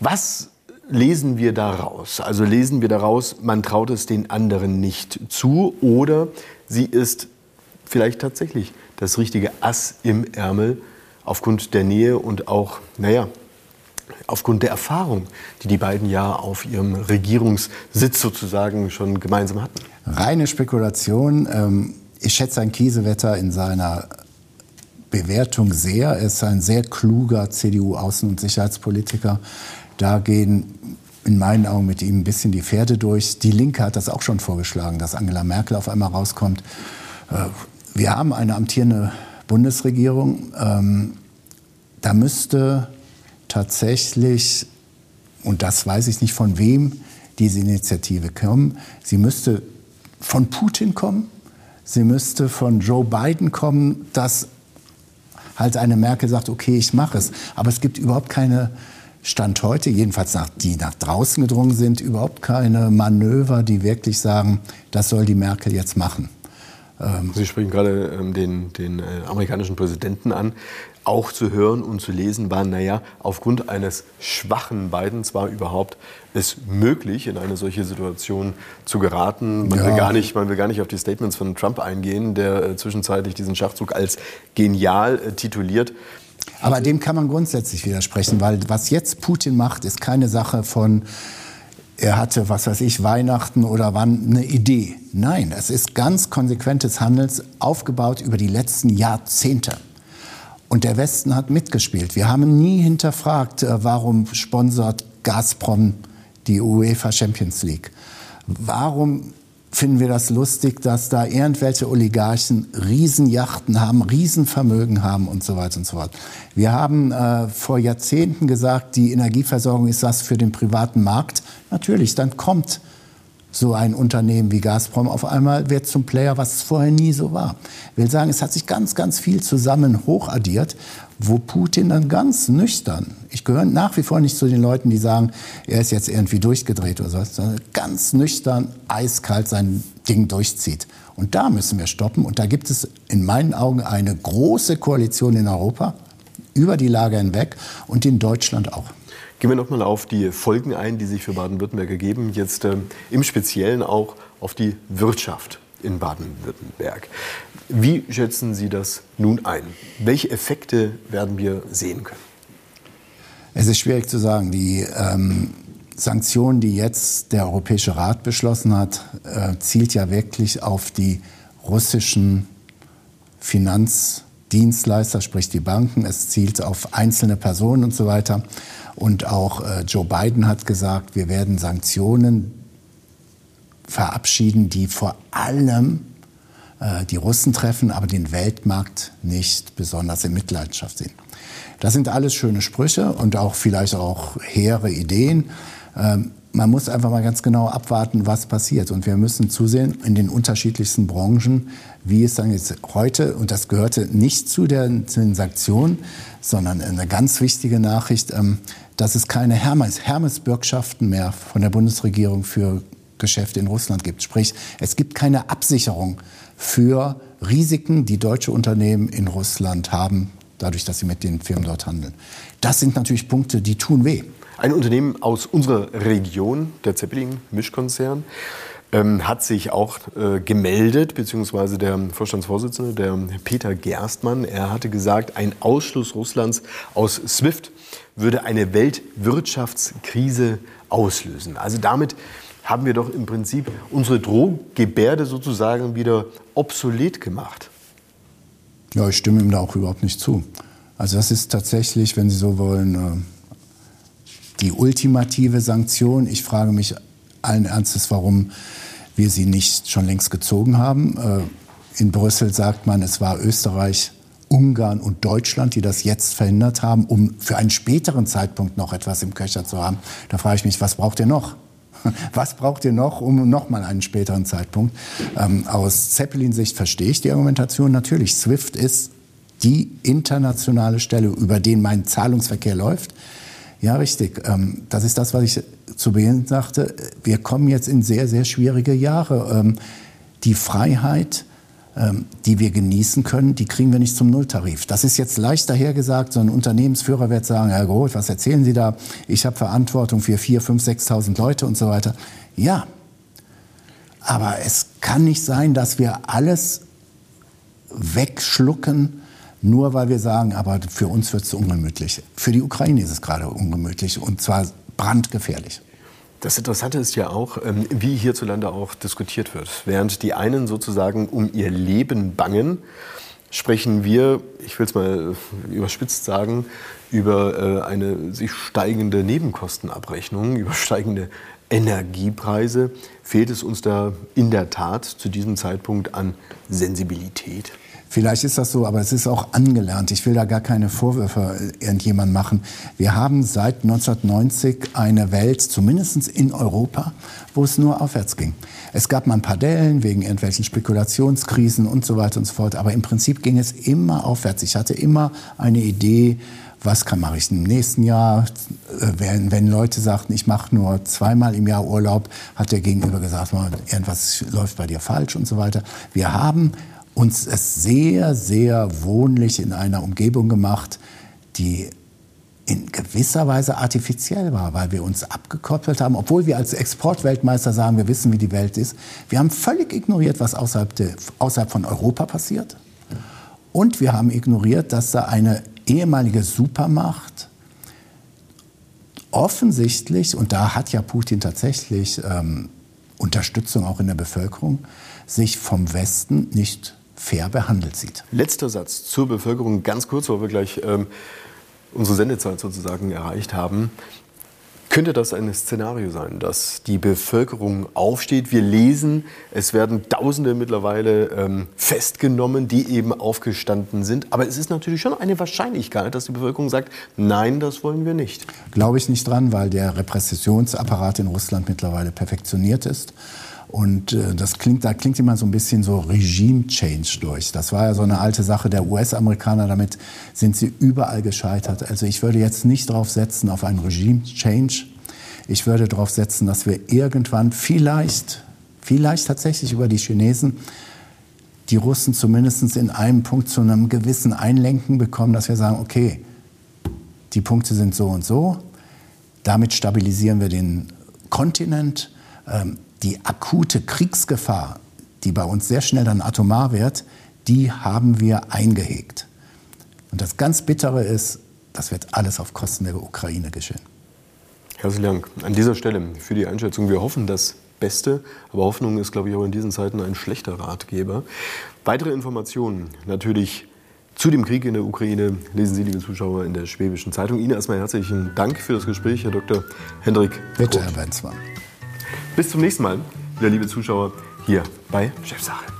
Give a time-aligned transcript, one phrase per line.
[0.00, 0.50] Was
[0.88, 2.20] lesen wir daraus?
[2.20, 6.28] Also lesen wir daraus, man traut es den anderen nicht zu oder
[6.68, 7.28] sie ist
[7.84, 10.80] vielleicht tatsächlich das richtige Ass im Ärmel
[11.24, 13.28] aufgrund der Nähe und auch, naja,
[14.26, 15.26] aufgrund der Erfahrung,
[15.62, 19.78] die die beiden ja auf ihrem Regierungssitz sozusagen schon gemeinsam hatten.
[20.06, 21.48] Reine Spekulation.
[21.50, 24.08] Ähm, ich schätze ein Kiesewetter in seiner
[25.10, 26.10] Bewertung sehr.
[26.10, 29.40] Er ist ein sehr kluger CDU-Außen- und Sicherheitspolitiker.
[29.98, 30.74] Da gehen
[31.24, 33.38] in meinen Augen mit ihm ein bisschen die Pferde durch.
[33.38, 36.62] Die Linke hat das auch schon vorgeschlagen, dass Angela Merkel auf einmal rauskommt.
[37.30, 37.46] Äh,
[37.94, 39.12] wir haben eine amtierende
[39.46, 40.52] Bundesregierung.
[40.58, 41.14] Ähm,
[42.00, 42.88] da müsste
[43.48, 44.66] tatsächlich,
[45.42, 46.92] und das weiß ich nicht von wem,
[47.38, 48.78] diese Initiative kommen.
[49.02, 49.62] Sie müsste
[50.20, 51.28] von Putin kommen.
[51.84, 54.48] Sie müsste von Joe Biden kommen, dass
[55.56, 57.32] halt eine Merkel sagt, okay, ich mache es.
[57.56, 58.70] Aber es gibt überhaupt keine
[59.22, 64.60] Stand heute, jedenfalls nach, die nach draußen gedrungen sind, überhaupt keine Manöver, die wirklich sagen,
[64.90, 66.28] das soll die Merkel jetzt machen.
[67.00, 70.52] Ähm Sie sprechen gerade ähm, den, den äh, amerikanischen Präsidenten an.
[71.04, 75.96] Auch zu hören und zu lesen war, naja, aufgrund eines schwachen Bidens war überhaupt
[76.34, 78.52] es möglich, in eine solche Situation
[78.84, 79.68] zu geraten.
[79.68, 79.86] Man, ja.
[79.86, 82.76] will, gar nicht, man will gar nicht auf die Statements von Trump eingehen, der äh,
[82.76, 84.18] zwischenzeitlich diesen Schachzug als
[84.54, 85.92] genial äh, tituliert.
[86.60, 91.02] Aber dem kann man grundsätzlich widersprechen, weil was jetzt Putin macht, ist keine Sache von,
[91.96, 94.96] er hatte, was weiß ich, Weihnachten oder wann eine Idee.
[95.12, 99.76] Nein, es ist ganz konsequentes Handels, aufgebaut über die letzten Jahrzehnte.
[100.68, 102.14] Und der Westen hat mitgespielt.
[102.14, 105.94] Wir haben nie hinterfragt, äh, warum sponsert Gazprom
[106.46, 107.90] die UEFA Champions League.
[108.46, 109.32] Warum
[109.70, 115.78] finden wir das lustig, dass da irgendwelche Oligarchen Riesenjachten haben, Riesenvermögen haben und so weiter
[115.78, 116.10] und so fort.
[116.54, 121.42] Wir haben äh, vor Jahrzehnten gesagt, die Energieversorgung ist das für den privaten Markt.
[121.70, 122.80] Natürlich, dann kommt
[123.50, 127.32] so ein Unternehmen wie Gazprom auf einmal wird zum Player, was es vorher nie so
[127.32, 127.56] war.
[127.92, 130.76] Ich will sagen, es hat sich ganz, ganz viel zusammen hochaddiert,
[131.18, 134.98] wo Putin dann ganz nüchtern, ich gehöre nach wie vor nicht zu den Leuten, die
[134.98, 135.32] sagen,
[135.66, 140.86] er ist jetzt irgendwie durchgedreht oder so, sondern ganz nüchtern, eiskalt sein Ding durchzieht.
[141.16, 142.24] Und da müssen wir stoppen.
[142.24, 145.94] Und da gibt es in meinen Augen eine große Koalition in Europa,
[146.58, 148.90] über die Lager hinweg und in Deutschland auch.
[149.38, 152.32] Gehen wir nochmal auf die Folgen ein, die sich für Baden-Württemberg ergeben.
[152.34, 152.76] Jetzt äh,
[153.10, 157.08] im Speziellen auch auf die Wirtschaft in Baden-Württemberg.
[157.68, 159.62] Wie schätzen Sie das nun ein?
[160.00, 162.20] Welche Effekte werden wir sehen können?
[163.54, 164.50] Es ist schwierig zu sagen.
[164.50, 165.54] Die ähm,
[165.94, 171.20] Sanktionen, die jetzt der Europäische Rat beschlossen hat, äh, zielt ja wirklich auf die
[171.62, 172.48] russischen
[174.48, 176.06] Finanzdienstleister, sprich die Banken.
[176.06, 178.42] Es zielt auf einzelne Personen und so weiter.
[178.96, 182.52] Und auch äh, Joe Biden hat gesagt, wir werden Sanktionen
[183.86, 186.00] verabschieden, die vor allem
[186.80, 191.12] äh, die Russen treffen, aber den Weltmarkt nicht besonders in Mitleidenschaft ziehen.
[191.80, 195.50] Das sind alles schöne Sprüche und auch vielleicht auch hehre Ideen.
[195.98, 198.90] Ähm, man muss einfach mal ganz genau abwarten, was passiert.
[198.90, 201.68] Und wir müssen zusehen in den unterschiedlichsten Branchen,
[202.04, 205.98] wie es dann jetzt heute, und das gehörte nicht zu, den Sanktionen,
[206.40, 208.58] sondern eine ganz wichtige Nachricht, ähm,
[208.96, 212.82] dass es keine Hermes, Hermes-Bürgschaften mehr von der Bundesregierung für
[213.18, 214.22] Geschäfte in Russland gibt.
[214.22, 216.18] Sprich, es gibt keine Absicherung
[216.56, 221.86] für Risiken, die deutsche Unternehmen in Russland haben, dadurch, dass sie mit den Firmen dort
[221.86, 222.14] handeln.
[222.60, 224.24] Das sind natürlich Punkte, die tun weh.
[224.58, 228.24] Ein Unternehmen aus unserer Region, der Zeppelin-Mischkonzern,
[228.90, 235.36] ähm, hat sich auch äh, gemeldet, beziehungsweise der Vorstandsvorsitzende, der Peter Gerstmann, er hatte gesagt,
[235.36, 237.70] ein Ausschluss Russlands aus SWIFT
[238.16, 241.56] würde eine Weltwirtschaftskrise auslösen.
[241.56, 242.16] Also damit
[242.64, 247.70] haben wir doch im Prinzip unsere Drohgebärde sozusagen wieder obsolet gemacht.
[248.94, 250.42] Ja, ich stimme ihm da auch überhaupt nicht zu.
[250.96, 253.37] Also das ist tatsächlich, wenn Sie so wollen, äh,
[254.60, 256.26] die ultimative Sanktion.
[256.26, 256.94] Ich frage mich
[257.42, 258.50] allen Ernstes, warum
[259.16, 261.16] wir sie nicht schon längst gezogen haben.
[261.16, 264.12] Äh, in Brüssel sagt man, es war Österreich,
[264.48, 269.22] Ungarn und Deutschland, die das jetzt verhindert haben, um für einen späteren Zeitpunkt noch etwas
[269.22, 269.98] im Köcher zu haben.
[270.28, 271.56] Da frage ich mich, was braucht ihr noch?
[272.32, 274.96] Was braucht ihr noch, um noch mal einen späteren Zeitpunkt?
[275.36, 278.36] Ähm, aus Zeppelin-Sicht verstehe ich die Argumentation natürlich.
[278.36, 279.10] SWIFT ist
[279.64, 283.14] die internationale Stelle, über den mein Zahlungsverkehr läuft.
[283.80, 284.42] Ja, richtig.
[284.46, 285.62] Ähm, das ist das, was ich
[285.96, 286.94] zu Beginn sagte.
[287.22, 289.60] Wir kommen jetzt in sehr, sehr schwierige Jahre.
[289.60, 289.76] Ähm,
[290.44, 291.44] die Freiheit,
[291.96, 294.86] ähm, die wir genießen können, die kriegen wir nicht zum Nulltarif.
[294.86, 296.32] Das ist jetzt leicht dahergesagt.
[296.32, 298.96] So ein Unternehmensführer wird sagen, Herr Groth, was erzählen Sie da?
[299.26, 302.14] Ich habe Verantwortung für 4.000, 5.000, 6.000 Leute und so weiter.
[302.56, 302.86] Ja,
[304.20, 306.82] aber es kann nicht sein, dass wir alles
[307.90, 309.22] wegschlucken,
[309.60, 312.22] nur weil wir sagen, aber für uns wird es ungemütlich.
[312.36, 314.66] Für die Ukraine ist es gerade ungemütlich und zwar
[314.96, 315.80] brandgefährlich.
[316.40, 319.68] Das Interessante ist ja auch, ähm, wie hierzulande auch diskutiert wird.
[319.86, 322.78] Während die einen sozusagen um ihr Leben bangen,
[323.50, 325.34] sprechen wir, ich will es mal
[325.70, 326.66] überspitzt sagen,
[327.10, 331.28] über äh, eine sich steigende Nebenkostenabrechnung, über steigende
[331.70, 332.90] Energiepreise.
[333.22, 336.34] Fehlt es uns da in der Tat zu diesem Zeitpunkt an
[336.68, 337.72] Sensibilität?
[338.08, 340.10] Vielleicht ist das so, aber es ist auch angelernt.
[340.10, 342.62] Ich will da gar keine Vorwürfe äh, irgendjemand machen.
[342.96, 347.12] Wir haben seit 1990 eine Welt, zumindest in Europa,
[347.54, 348.54] wo es nur aufwärts ging.
[348.92, 352.76] Es gab mal ein paar Dellen wegen irgendwelchen Spekulationskrisen und so weiter und so fort.
[352.76, 354.62] Aber im Prinzip ging es immer aufwärts.
[354.62, 356.38] Ich hatte immer eine Idee,
[356.82, 358.46] was kann, mache ich im nächsten Jahr?
[359.00, 363.20] Äh, wenn, wenn Leute sagten, ich mache nur zweimal im Jahr Urlaub, hat der Gegenüber
[363.20, 363.52] gesagt,
[363.90, 365.82] irgendwas läuft bei dir falsch und so weiter.
[366.12, 366.72] Wir haben
[367.18, 371.00] uns es sehr, sehr wohnlich in einer Umgebung gemacht,
[371.56, 371.90] die
[372.64, 377.96] in gewisser Weise artifiziell war, weil wir uns abgekoppelt haben, obwohl wir als Exportweltmeister sagen,
[377.96, 378.94] wir wissen, wie die Welt ist.
[379.30, 382.76] Wir haben völlig ignoriert, was außerhalb, de, außerhalb von Europa passiert.
[383.72, 387.48] Und wir haben ignoriert, dass da eine ehemalige Supermacht
[389.30, 392.68] offensichtlich, und da hat ja Putin tatsächlich ähm,
[393.16, 394.80] Unterstützung auch in der Bevölkerung,
[395.26, 398.24] sich vom Westen nicht fair behandelt sieht.
[398.30, 401.06] Letzter Satz zur Bevölkerung, ganz kurz, weil wir gleich ähm,
[401.92, 403.90] unsere Sendezeit sozusagen erreicht haben.
[404.90, 408.52] Könnte das ein Szenario sein, dass die Bevölkerung aufsteht?
[408.52, 414.28] Wir lesen, es werden Tausende mittlerweile ähm, festgenommen, die eben aufgestanden sind.
[414.30, 418.14] Aber es ist natürlich schon eine Wahrscheinlichkeit, dass die Bevölkerung sagt, nein, das wollen wir
[418.14, 418.46] nicht.
[418.70, 423.12] Glaube ich nicht dran, weil der Repressionsapparat in Russland mittlerweile perfektioniert ist.
[423.68, 427.52] Und äh, das klingt, da klingt immer so ein bisschen so Regime-Change durch.
[427.52, 429.98] Das war ja so eine alte Sache der US-Amerikaner, damit
[430.32, 431.88] sind sie überall gescheitert.
[431.90, 434.86] Also ich würde jetzt nicht darauf setzen, auf einen Regime-Change.
[435.48, 438.42] Ich würde darauf setzen, dass wir irgendwann vielleicht,
[438.80, 440.56] vielleicht tatsächlich über die Chinesen,
[441.68, 446.24] die Russen zumindest in einem Punkt zu einem gewissen Einlenken bekommen, dass wir sagen, okay,
[447.34, 448.56] die Punkte sind so und so,
[449.42, 450.88] damit stabilisieren wir den
[451.28, 452.10] Kontinent.
[452.50, 454.80] Ähm, die akute Kriegsgefahr,
[455.24, 457.04] die bei uns sehr schnell dann atomar wird,
[457.46, 459.26] die haben wir eingehegt.
[460.10, 461.40] Und das ganz Bittere ist,
[461.72, 463.80] das wird alles auf Kosten der Ukraine geschehen.
[464.76, 466.88] Herzlichen Dank an dieser Stelle für die Einschätzung.
[466.88, 470.58] Wir hoffen das Beste, aber Hoffnung ist, glaube ich, auch in diesen Zeiten ein schlechter
[470.58, 471.24] Ratgeber.
[471.84, 473.66] Weitere Informationen natürlich
[474.14, 477.38] zu dem Krieg in der Ukraine lesen Sie, liebe Zuschauer, in der Schwäbischen Zeitung.
[477.38, 479.62] Ihnen erstmal herzlichen Dank für das Gespräch, Herr Dr.
[480.00, 480.32] Hendrik.
[480.56, 481.34] Bitte, Herr Benzmann.
[482.36, 482.98] Bis zum nächsten Mal,
[483.38, 484.12] wieder liebe Zuschauer,
[484.46, 485.77] hier bei Chefsache.